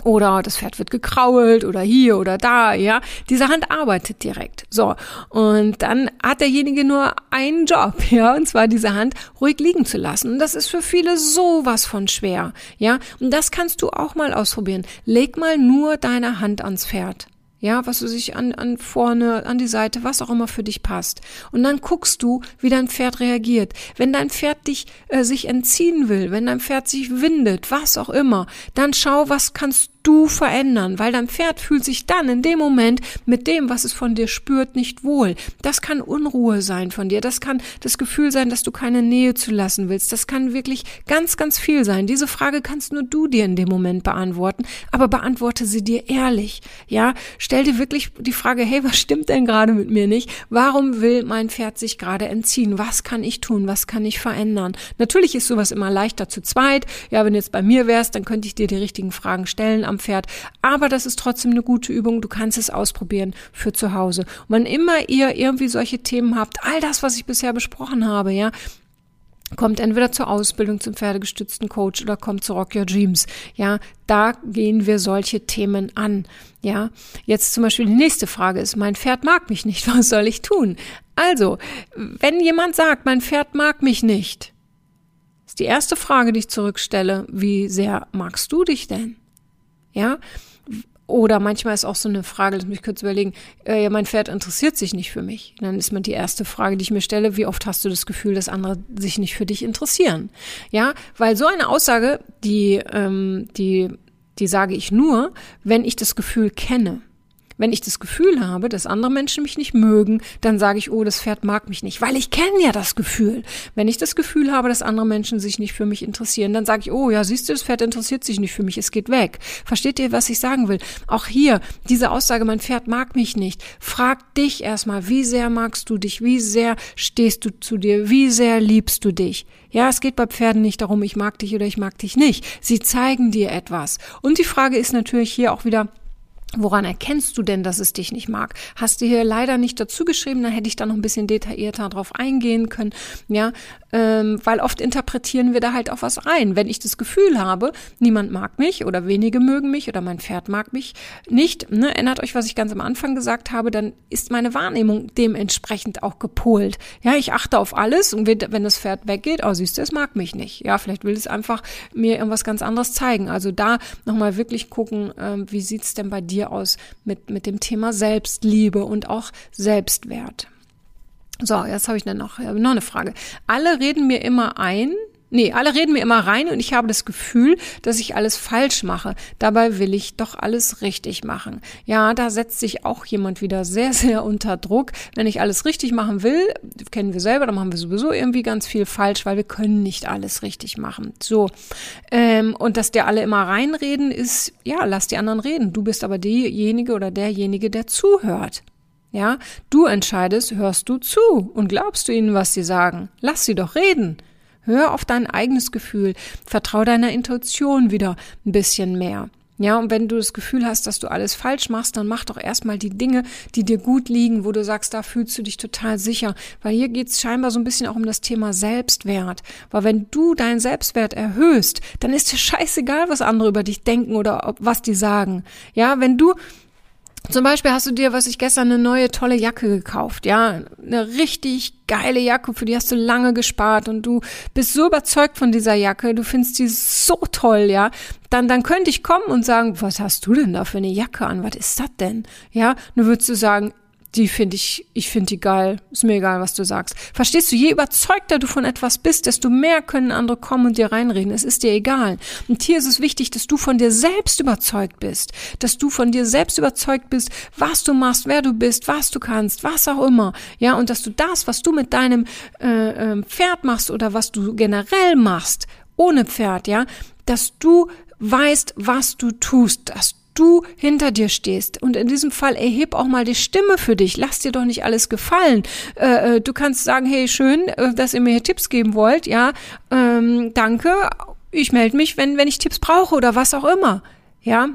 Oder 0.04 0.42
das 0.42 0.58
Pferd 0.58 0.80
wird 0.80 0.92
gekrault 0.92 1.64
oder 1.64 1.82
hier 1.82 2.18
oder 2.18 2.38
da, 2.38 2.74
ja. 2.74 3.02
Diese 3.30 3.48
Hand 3.48 3.72
arbeitet 3.72 4.24
direkt. 4.24 4.66
So. 4.70 4.96
Und 5.30 5.82
dann 5.82 6.10
hat 6.22 6.42
derjenige 6.42 6.84
nur 6.84 7.16
einen 7.30 7.66
Job, 7.66 7.96
ja, 8.10 8.36
und 8.36 8.48
zwar 8.48 8.68
diese 8.68 8.94
Hand 8.94 9.14
ruhig 9.40 9.60
liegen 9.60 9.86
zu 9.86 9.98
lassen. 9.98 10.34
Und 10.34 10.40
das 10.40 10.56
ist 10.56 10.68
für 10.68 10.82
viele 10.82 11.18
sowas 11.18 11.86
von 11.86 12.08
schwer, 12.08 12.54
ja. 12.78 13.00
Und 13.20 13.32
das 13.32 13.52
kannst 13.52 13.82
du 13.82 13.90
auch 13.90 14.16
mal 14.16 14.34
ausprobieren. 14.34 14.86
Leg 15.06 15.38
mal 15.38 15.58
nur 15.58 15.98
deine 15.98 16.40
Hand 16.40 16.64
ans 16.64 16.86
Pferd 16.86 17.28
ja, 17.64 17.86
was 17.86 18.00
du 18.00 18.08
sich 18.08 18.36
an, 18.36 18.52
an 18.54 18.78
vorne, 18.78 19.46
an 19.46 19.58
die 19.58 19.68
Seite, 19.68 20.04
was 20.04 20.22
auch 20.22 20.30
immer 20.30 20.50
für 20.50 20.64
dich 20.64 20.84
passt. 20.84 21.22
Und 21.54 21.64
dann 21.64 21.80
guckst 21.80 22.22
du, 22.22 22.42
wie 22.60 22.68
dein 22.68 22.90
Pferd 22.90 23.22
reagiert. 23.22 23.72
Wenn 23.96 24.12
dein 24.12 24.30
Pferd 24.30 24.68
dich 24.68 24.86
äh, 25.08 25.24
sich 25.24 25.48
entziehen 25.48 26.10
will, 26.10 26.30
wenn 26.30 26.46
dein 26.46 26.60
Pferd 26.60 26.90
sich 26.90 27.22
windet, 27.22 27.72
was 27.72 27.98
auch 27.98 28.10
immer, 28.10 28.48
dann 28.74 28.92
schau, 28.92 29.30
was 29.30 29.54
kannst 29.54 29.93
du 30.04 30.28
verändern, 30.28 31.00
weil 31.00 31.12
dein 31.12 31.28
Pferd 31.28 31.60
fühlt 31.60 31.84
sich 31.84 32.06
dann 32.06 32.30
in 32.30 32.42
dem 32.42 32.60
Moment 32.60 33.02
mit 33.26 33.48
dem, 33.48 33.70
was 33.70 33.86
es 33.86 33.94
von 33.94 34.16
dir 34.16 34.28
spürt, 34.28 34.76
nicht 34.76 35.04
wohl. 35.04 35.36
Das 35.62 35.82
kann 35.82 36.02
Unruhe 36.02 36.62
sein 36.62 36.92
von 36.92 37.10
dir, 37.10 37.22
das 37.22 37.42
kann 37.42 37.62
das 37.80 37.98
Gefühl 37.98 38.32
sein, 38.32 38.50
dass 38.50 38.64
du 38.64 38.72
keine 38.72 39.02
Nähe 39.02 39.34
zu 39.34 39.52
lassen 39.52 39.90
willst, 39.90 40.12
das 40.12 40.28
kann 40.28 40.54
wirklich 40.54 40.84
ganz, 41.08 41.38
ganz 41.38 41.58
viel 41.58 41.86
sein. 41.86 42.06
Diese 42.06 42.28
Frage 42.28 42.62
kannst 42.62 42.94
nur 42.94 43.04
du 43.04 43.28
dir 43.28 43.46
in 43.46 43.56
dem 43.56 43.70
Moment 43.70 44.04
beantworten, 44.04 44.66
aber 44.92 45.08
beantworte 45.08 45.66
sie 45.66 45.84
dir 45.84 46.10
ehrlich, 46.10 46.62
ja? 46.88 47.14
Stell 47.38 47.64
dir 47.64 47.78
wirklich 47.78 48.12
die 48.20 48.34
Frage, 48.34 48.64
hey, 48.64 48.84
was 48.84 48.98
stimmt 49.00 49.30
denn 49.30 49.46
gerade 49.46 49.74
mit 49.74 49.90
mir 49.90 50.08
nicht? 50.08 50.30
Warum 50.50 51.02
will 51.02 51.24
mein 51.24 51.50
Pferd 51.50 51.78
sich 51.78 51.98
gerade 51.98 52.28
entziehen? 52.28 52.78
Was 52.78 53.04
kann 53.04 53.24
ich 53.24 53.42
tun? 53.42 53.68
Was 53.68 53.88
kann 53.88 54.06
ich 54.06 54.20
verändern? 54.20 54.74
Natürlich 54.98 55.36
ist 55.36 55.48
sowas 55.48 55.72
immer 55.72 55.90
leichter 55.90 56.28
zu 56.28 56.42
zweit. 56.42 56.86
Ja, 57.10 57.24
wenn 57.24 57.34
du 57.34 57.40
jetzt 57.40 57.52
bei 57.52 57.62
mir 57.62 57.88
wärst, 57.88 58.16
dann 58.16 58.26
könnte 58.26 58.48
ich 58.48 58.56
dir 58.56 58.68
die 58.68 58.76
richtigen 58.76 59.12
Fragen 59.12 59.48
stellen 59.48 59.86
am 59.94 60.00
Pferd. 60.00 60.28
Aber 60.62 60.90
das 60.90 61.06
ist 61.06 61.20
trotzdem 61.20 61.52
eine 61.52 61.64
gute 61.64 61.94
Übung. 61.94 62.22
Du 62.22 62.28
kannst 62.28 62.58
es 62.58 62.70
ausprobieren 62.70 63.34
für 63.52 63.74
zu 63.74 63.94
Hause. 63.94 64.22
Und 64.22 64.50
wann 64.50 64.66
immer 64.66 65.10
ihr 65.10 65.36
irgendwie 65.36 65.68
solche 65.68 66.00
Themen 66.00 66.38
habt, 66.38 66.64
all 66.64 66.80
das, 66.82 67.04
was 67.04 67.16
ich 67.16 67.26
bisher 67.26 67.54
besprochen 67.54 68.08
habe, 68.08 68.32
ja, 68.32 68.52
kommt 69.56 69.80
entweder 69.80 70.12
zur 70.12 70.28
Ausbildung 70.28 70.80
zum 70.80 70.94
pferdegestützten 70.94 71.70
Coach 71.70 72.02
oder 72.02 72.18
kommt 72.18 72.44
zu 72.44 72.54
Rock 72.54 72.76
Your 72.76 72.86
Dreams. 72.86 73.28
Ja, 73.56 73.80
da 74.08 74.34
gehen 74.46 74.86
wir 74.86 75.00
solche 75.00 75.46
Themen 75.46 75.96
an. 75.96 76.26
Ja, 76.62 76.90
jetzt 77.26 77.54
zum 77.54 77.64
Beispiel 77.64 77.86
die 77.86 77.94
nächste 77.94 78.28
Frage 78.28 78.60
ist, 78.60 78.76
mein 78.76 78.96
Pferd 78.96 79.24
mag 79.24 79.50
mich 79.50 79.66
nicht, 79.66 79.88
was 79.96 80.10
soll 80.10 80.28
ich 80.28 80.42
tun? 80.42 80.78
Also, 81.16 81.58
wenn 81.96 82.40
jemand 82.40 82.76
sagt, 82.76 83.06
mein 83.06 83.22
Pferd 83.22 83.54
mag 83.54 83.82
mich 83.82 84.02
nicht, 84.02 84.54
ist 85.46 85.60
die 85.60 85.66
erste 85.66 85.96
Frage, 85.96 86.34
die 86.34 86.40
ich 86.40 86.50
zurückstelle, 86.50 87.28
wie 87.30 87.70
sehr 87.70 88.08
magst 88.12 88.52
du 88.52 88.64
dich 88.64 88.88
denn? 88.88 89.18
Ja, 89.94 90.18
oder 91.06 91.40
manchmal 91.40 91.74
ist 91.74 91.86
auch 91.86 91.96
so 91.96 92.08
eine 92.08 92.24
Frage, 92.24 92.56
lass 92.56 92.66
mich 92.66 92.82
kurz 92.82 93.02
überlegen, 93.02 93.34
äh, 93.66 93.84
ja, 93.84 93.90
mein 93.90 94.06
Pferd 94.06 94.30
interessiert 94.30 94.78
sich 94.78 94.94
nicht 94.94 95.12
für 95.12 95.22
mich. 95.22 95.54
Dann 95.60 95.78
ist 95.78 95.92
mir 95.92 96.02
die 96.02 96.12
erste 96.12 96.46
Frage, 96.46 96.78
die 96.78 96.84
ich 96.84 96.92
mir 96.92 97.02
stelle, 97.02 97.36
wie 97.36 97.46
oft 97.46 97.66
hast 97.66 97.84
du 97.84 97.90
das 97.90 98.06
Gefühl, 98.06 98.36
dass 98.36 98.50
andere 98.50 98.78
sich 98.98 99.18
nicht 99.18 99.36
für 99.36 99.46
dich 99.46 99.64
interessieren? 99.64 100.30
Ja, 100.72 100.94
weil 101.18 101.36
so 101.36 101.46
eine 101.46 101.68
Aussage, 101.68 102.20
die, 102.44 102.82
ähm, 102.92 103.48
die, 103.58 103.90
die 104.40 104.48
sage 104.48 104.76
ich 104.76 104.92
nur, 104.92 105.34
wenn 105.64 105.84
ich 105.84 105.96
das 105.96 106.16
Gefühl 106.16 106.50
kenne. 106.50 107.02
Wenn 107.58 107.74
ich 107.74 107.82
das 107.82 108.00
Gefühl 108.00 108.46
habe, 108.46 108.70
dass 108.70 108.86
andere 108.86 109.12
Menschen 109.12 109.44
mich 109.44 109.58
nicht 109.58 109.74
mögen, 109.74 110.22
dann 110.42 110.60
sage 110.60 110.80
ich, 110.80 110.92
oh, 110.92 111.04
das 111.04 111.22
Pferd 111.22 111.44
mag 111.44 111.70
mich 111.70 111.84
nicht, 111.84 112.02
weil 112.02 112.16
ich 112.16 112.30
kenne 112.30 112.62
ja 112.62 112.72
das 112.72 112.96
Gefühl. 112.96 113.44
Wenn 113.76 113.88
ich 113.88 113.98
das 113.98 114.16
Gefühl 114.16 114.52
habe, 114.52 114.70
dass 114.70 114.82
andere 114.82 115.06
Menschen 115.06 115.40
sich 115.40 115.60
nicht 115.60 115.74
für 115.74 115.86
mich 115.86 116.04
interessieren, 116.04 116.54
dann 116.54 116.66
sage 116.66 116.82
ich, 116.82 116.92
oh, 116.92 117.10
ja, 117.10 117.24
siehst 117.24 117.50
du, 117.50 117.54
das 117.54 117.64
Pferd 117.64 117.82
interessiert 117.82 118.24
sich 118.24 118.40
nicht 118.40 118.54
für 118.54 118.64
mich, 118.64 118.78
es 118.78 118.92
geht 118.92 119.10
weg. 119.10 119.40
Versteht 119.66 120.00
ihr, 120.00 120.12
was 120.12 120.30
ich 120.30 120.40
sagen 120.40 120.68
will? 120.68 120.80
Auch 121.08 121.28
hier, 121.28 121.62
diese 121.90 122.12
Aussage, 122.12 122.46
mein 122.46 122.60
Pferd 122.60 122.88
mag 122.88 123.16
mich 123.16 123.38
nicht. 123.38 123.64
Frag 123.80 124.34
dich 124.36 124.64
erstmal, 124.64 125.08
wie 125.08 125.24
sehr 125.24 125.50
magst 125.50 125.90
du 125.90 125.98
dich? 125.98 126.22
Wie 126.22 126.40
sehr 126.40 126.76
stehst 126.96 127.46
du 127.46 127.50
zu 127.60 127.78
dir? 127.78 128.10
Wie 128.10 128.30
sehr 128.30 128.60
liebst 128.60 129.06
du 129.06 129.12
dich? 129.12 129.46
Ja, 129.70 129.90
es 129.90 130.02
geht 130.02 130.16
bei 130.16 130.28
Pferden 130.28 130.62
nicht 130.62 130.82
darum, 130.82 131.02
ich 131.02 131.16
mag 131.16 131.40
dich 131.40 131.56
oder 131.56 131.66
ich 131.66 131.78
mag 131.78 131.98
dich 131.98 132.16
nicht. 132.16 132.46
Sie 132.62 132.80
zeigen 132.80 133.32
dir 133.32 133.52
etwas. 133.52 133.98
Und 134.22 134.38
die 134.38 134.44
Frage 134.44 134.78
ist 134.78 134.94
natürlich 134.94 135.34
hier 135.34 135.52
auch 135.52 135.66
wieder, 135.66 135.90
Woran 136.58 136.86
erkennst 136.86 137.38
du 137.38 137.42
denn, 137.42 137.64
dass 137.64 137.80
es 137.80 137.94
dich 137.94 138.12
nicht 138.12 138.30
mag? 138.30 138.54
Hast 138.76 139.02
du 139.02 139.06
hier 139.06 139.24
leider 139.24 139.58
nicht 139.58 139.80
dazu 139.80 140.06
geschrieben, 140.06 140.44
dann 140.44 140.52
hätte 140.52 140.68
ich 140.68 140.76
da 140.76 140.86
noch 140.86 140.96
ein 140.96 141.02
bisschen 141.02 141.28
detaillierter 141.28 141.90
drauf 141.90 142.14
eingehen 142.16 142.70
können. 142.70 142.94
Ja, 143.28 143.54
ähm, 143.94 144.40
weil 144.44 144.60
oft 144.60 144.82
interpretieren 144.82 145.54
wir 145.54 145.60
da 145.62 145.72
halt 145.72 145.90
auch 145.92 146.02
was 146.02 146.26
rein. 146.26 146.56
Wenn 146.56 146.68
ich 146.68 146.80
das 146.80 146.98
Gefühl 146.98 147.40
habe, 147.40 147.72
niemand 148.00 148.32
mag 148.32 148.60
mich 148.60 148.86
oder 148.86 149.08
wenige 149.08 149.40
mögen 149.40 149.72
mich 149.72 149.88
oder 149.88 150.02
mein 150.02 150.20
Pferd 150.20 150.50
mag 150.50 150.74
mich 150.74 150.94
nicht, 151.30 151.72
ne, 151.72 151.94
erinnert 151.94 152.22
euch, 152.22 152.36
was 152.36 152.48
ich 152.48 152.56
ganz 152.56 152.72
am 152.72 152.82
Anfang 152.82 153.16
gesagt 153.16 153.52
habe, 153.52 153.72
dann 153.72 153.94
ist 154.10 154.32
meine 154.32 154.54
Wahrnehmung 154.54 155.14
dementsprechend 155.16 156.04
auch 156.04 156.18
gepolt. 156.20 156.80
Ja, 157.02 157.16
ich 157.16 157.32
achte 157.32 157.60
auf 157.60 157.78
alles 157.78 158.14
und 158.14 158.28
wenn 158.28 158.64
das 158.64 158.80
Pferd 158.80 159.08
weggeht, 159.08 159.42
oh 159.46 159.54
siehst 159.54 159.78
du, 159.78 159.82
es 159.82 159.92
mag 159.92 160.16
mich 160.16 160.34
nicht. 160.34 160.66
Ja, 160.66 160.80
vielleicht 160.80 161.06
will 161.06 161.14
es 161.14 161.28
einfach 161.28 161.62
mir 161.94 162.18
irgendwas 162.18 162.44
ganz 162.44 162.64
anderes 162.64 162.94
zeigen. 162.94 163.30
Also 163.30 163.52
da 163.52 163.78
nochmal 164.06 164.38
wirklich 164.38 164.72
gucken, 164.72 165.14
ähm, 165.20 165.46
wie 165.52 165.62
sieht's 165.62 165.94
denn 165.94 166.10
bei 166.10 166.22
dir 166.22 166.52
aus 166.52 166.78
mit, 167.06 167.30
mit 167.30 167.46
dem 167.46 167.60
Thema 167.60 167.94
Selbstliebe 167.94 168.84
und 168.84 169.08
auch 169.10 169.32
Selbstwert. 169.52 170.48
So, 171.42 171.66
jetzt 171.66 171.88
habe 171.88 171.98
ich 171.98 172.04
dann 172.04 172.18
noch, 172.18 172.40
noch 172.40 172.72
eine 172.72 172.82
Frage. 172.82 173.14
Alle 173.48 173.80
reden 173.80 174.08
mir 174.08 174.24
immer 174.24 174.60
ein, 174.60 174.94
Nee, 175.34 175.52
alle 175.52 175.74
reden 175.74 175.94
mir 175.94 176.02
immer 176.04 176.20
rein 176.20 176.48
und 176.48 176.60
ich 176.60 176.74
habe 176.74 176.88
das 176.88 177.06
Gefühl, 177.06 177.58
dass 177.82 178.00
ich 178.00 178.16
alles 178.16 178.38
falsch 178.38 178.84
mache. 178.84 179.16
Dabei 179.40 179.80
will 179.80 179.96
ich 179.96 180.16
doch 180.16 180.36
alles 180.36 180.84
richtig 180.84 181.24
machen. 181.24 181.62
Ja, 181.86 182.14
da 182.14 182.30
setzt 182.30 182.60
sich 182.60 182.86
auch 182.86 183.04
jemand 183.04 183.42
wieder 183.42 183.66
sehr, 183.66 183.94
sehr 183.94 184.24
unter 184.24 184.58
Druck. 184.58 184.92
Wenn 185.16 185.26
ich 185.26 185.42
alles 185.42 185.66
richtig 185.66 185.92
machen 185.92 186.22
will, 186.22 186.54
kennen 186.92 187.14
wir 187.14 187.20
selber, 187.20 187.48
dann 187.48 187.56
machen 187.56 187.72
wir 187.72 187.80
sowieso 187.80 188.12
irgendwie 188.12 188.44
ganz 188.44 188.68
viel 188.68 188.86
falsch, 188.86 189.26
weil 189.26 189.36
wir 189.36 189.44
können 189.44 189.82
nicht 189.82 190.08
alles 190.08 190.44
richtig 190.44 190.78
machen. 190.78 191.14
So. 191.20 191.50
Ähm, 192.12 192.56
und 192.56 192.78
dass 192.78 192.92
dir 192.92 193.08
alle 193.08 193.24
immer 193.24 193.48
reinreden, 193.48 194.12
ist, 194.12 194.54
ja, 194.64 194.86
lass 194.86 195.08
die 195.08 195.18
anderen 195.18 195.40
reden. 195.40 195.74
Du 195.74 195.82
bist 195.82 196.04
aber 196.04 196.20
diejenige 196.20 196.94
oder 196.94 197.10
derjenige, 197.10 197.72
der 197.72 197.88
zuhört. 197.88 198.62
Ja, 199.14 199.38
du 199.70 199.86
entscheidest, 199.86 200.56
hörst 200.56 200.90
du 200.90 200.98
zu 200.98 201.22
und 201.54 201.68
glaubst 201.68 202.08
du 202.08 202.12
ihnen, 202.12 202.34
was 202.34 202.54
sie 202.54 202.64
sagen. 202.64 203.10
Lass 203.22 203.46
sie 203.46 203.54
doch 203.54 203.76
reden. 203.76 204.18
Hör 204.64 204.92
auf 204.92 205.06
dein 205.06 205.28
eigenes 205.28 205.72
Gefühl. 205.72 206.16
Vertrau 206.48 206.84
deiner 206.84 207.12
Intuition 207.12 207.92
wieder 207.92 208.16
ein 208.44 208.52
bisschen 208.52 208.98
mehr. 208.98 209.30
Ja, 209.60 209.78
und 209.78 209.92
wenn 209.92 210.08
du 210.08 210.16
das 210.16 210.34
Gefühl 210.34 210.66
hast, 210.66 210.88
dass 210.88 210.98
du 210.98 211.12
alles 211.12 211.36
falsch 211.36 211.70
machst, 211.70 211.96
dann 211.96 212.08
mach 212.08 212.26
doch 212.26 212.38
erstmal 212.38 212.80
die 212.80 212.90
Dinge, 212.90 213.22
die 213.54 213.64
dir 213.64 213.78
gut 213.78 214.10
liegen, 214.10 214.46
wo 214.46 214.52
du 214.52 214.64
sagst, 214.64 214.96
da 214.96 215.04
fühlst 215.04 215.38
du 215.38 215.44
dich 215.44 215.58
total 215.58 216.00
sicher. 216.00 216.34
Weil 216.64 216.74
hier 216.74 216.90
geht's 216.90 217.22
scheinbar 217.22 217.52
so 217.52 217.60
ein 217.60 217.64
bisschen 217.64 217.86
auch 217.86 217.96
um 217.96 218.06
das 218.06 218.20
Thema 218.20 218.52
Selbstwert. 218.52 219.44
Weil 219.70 219.84
wenn 219.84 220.08
du 220.10 220.34
deinen 220.34 220.60
Selbstwert 220.60 221.14
erhöhst, 221.14 221.82
dann 222.00 222.14
ist 222.14 222.32
dir 222.32 222.38
scheißegal, 222.38 223.10
was 223.10 223.22
andere 223.22 223.50
über 223.50 223.62
dich 223.62 223.84
denken 223.84 224.16
oder 224.16 224.56
was 224.58 224.82
die 224.82 224.96
sagen. 224.96 225.44
Ja, 225.76 226.00
wenn 226.00 226.18
du 226.18 226.34
zum 227.30 227.44
Beispiel 227.44 227.72
hast 227.72 227.88
du 227.88 227.92
dir, 227.92 228.12
was 228.12 228.28
ich 228.28 228.38
gestern, 228.38 228.72
eine 228.72 228.82
neue 228.82 229.10
tolle 229.10 229.36
Jacke 229.36 229.68
gekauft, 229.68 230.26
ja, 230.26 230.62
eine 230.86 231.08
richtig 231.08 231.88
geile 231.88 232.20
Jacke, 232.20 232.54
für 232.54 232.66
die 232.66 232.76
hast 232.76 232.92
du 232.92 232.96
lange 232.96 233.34
gespart 233.34 233.88
und 233.88 234.02
du 234.02 234.22
bist 234.54 234.74
so 234.74 234.88
überzeugt 234.88 235.38
von 235.38 235.52
dieser 235.52 235.74
Jacke, 235.74 236.14
du 236.14 236.24
findest 236.24 236.60
die 236.60 236.68
so 236.68 237.16
toll, 237.32 237.68
ja, 237.70 237.92
dann, 238.30 238.48
dann 238.48 238.64
könnte 238.64 238.90
ich 238.90 239.04
kommen 239.04 239.26
und 239.28 239.46
sagen, 239.46 239.80
was 239.82 240.00
hast 240.00 240.26
du 240.26 240.34
denn 240.34 240.54
da 240.54 240.66
für 240.66 240.80
eine 240.80 240.88
Jacke 240.88 241.26
an? 241.26 241.44
Was 241.44 241.56
ist 241.56 241.80
das 241.80 241.90
denn? 242.00 242.24
Ja, 242.52 242.76
nur 242.96 243.06
würdest 243.06 243.30
du 243.30 243.36
sagen, 243.36 243.74
die 244.16 244.28
finde 244.28 244.56
ich, 244.56 244.86
ich 244.94 245.10
finde 245.10 245.28
die 245.28 245.40
geil. 245.40 245.78
Ist 245.92 246.04
mir 246.04 246.16
egal, 246.16 246.40
was 246.40 246.54
du 246.54 246.64
sagst. 246.64 246.96
Verstehst 247.14 247.52
du, 247.52 247.56
je 247.56 247.72
überzeugter 247.72 248.38
du 248.38 248.46
von 248.46 248.64
etwas 248.64 249.00
bist, 249.00 249.26
desto 249.26 249.50
mehr 249.50 249.82
können 249.82 250.12
andere 250.12 250.38
kommen 250.38 250.68
und 250.68 250.78
dir 250.78 250.92
reinreden. 250.92 251.32
Es 251.32 251.44
ist 251.44 251.64
dir 251.64 251.72
egal. 251.72 252.18
Und 252.48 252.62
hier 252.62 252.78
ist 252.78 252.86
es 252.86 253.00
wichtig, 253.00 253.32
dass 253.32 253.48
du 253.48 253.58
von 253.58 253.78
dir 253.78 253.92
selbst 253.92 254.40
überzeugt 254.40 255.00
bist. 255.00 255.32
Dass 255.60 255.78
du 255.78 255.90
von 255.90 256.12
dir 256.12 256.26
selbst 256.26 256.60
überzeugt 256.60 257.10
bist, 257.10 257.30
was 257.58 257.84
du 257.84 257.94
machst, 257.94 258.28
wer 258.28 258.44
du 258.44 258.54
bist, 258.54 258.88
was 258.88 259.10
du 259.10 259.20
kannst, 259.20 259.64
was 259.64 259.88
auch 259.88 260.06
immer. 260.06 260.34
Ja, 260.60 260.76
und 260.76 260.92
dass 260.92 261.02
du 261.02 261.10
das, 261.10 261.48
was 261.48 261.64
du 261.64 261.72
mit 261.72 261.92
deinem 261.94 262.26
äh, 262.62 263.14
äh, 263.14 263.24
Pferd 263.24 263.64
machst 263.64 263.90
oder 263.90 264.14
was 264.14 264.32
du 264.32 264.54
generell 264.56 265.16
machst, 265.16 265.66
ohne 265.96 266.26
Pferd, 266.26 266.68
ja, 266.68 266.86
dass 267.26 267.58
du 267.58 267.90
weißt, 268.20 268.76
was 268.78 269.18
du 269.18 269.32
tust, 269.32 269.90
dass 269.90 270.16
du 270.34 270.64
hinter 270.76 271.12
dir 271.12 271.30
stehst. 271.30 271.82
Und 271.82 271.96
in 271.96 272.08
diesem 272.08 272.32
Fall 272.32 272.56
erheb 272.56 272.96
auch 272.96 273.06
mal 273.06 273.26
die 273.26 273.36
Stimme 273.36 273.78
für 273.78 273.96
dich. 273.96 274.18
Lass 274.18 274.40
dir 274.40 274.52
doch 274.52 274.66
nicht 274.66 274.84
alles 274.84 275.10
gefallen. 275.10 275.64
Äh, 275.96 276.36
äh, 276.36 276.42
du 276.42 276.54
kannst 276.54 276.84
sagen, 276.84 277.06
hey, 277.06 277.28
schön, 277.28 277.68
äh, 277.68 277.94
dass 277.94 278.14
ihr 278.14 278.22
mir 278.22 278.32
hier 278.32 278.44
Tipps 278.44 278.70
geben 278.70 278.94
wollt. 278.94 279.28
Ja, 279.28 279.54
ähm, 279.92 280.54
danke. 280.54 281.10
Ich 281.52 281.72
melde 281.72 281.98
mich, 281.98 282.18
wenn, 282.18 282.38
wenn 282.38 282.48
ich 282.48 282.58
Tipps 282.58 282.80
brauche 282.80 283.16
oder 283.16 283.36
was 283.36 283.54
auch 283.54 283.66
immer. 283.66 284.02
Ja, 284.42 284.70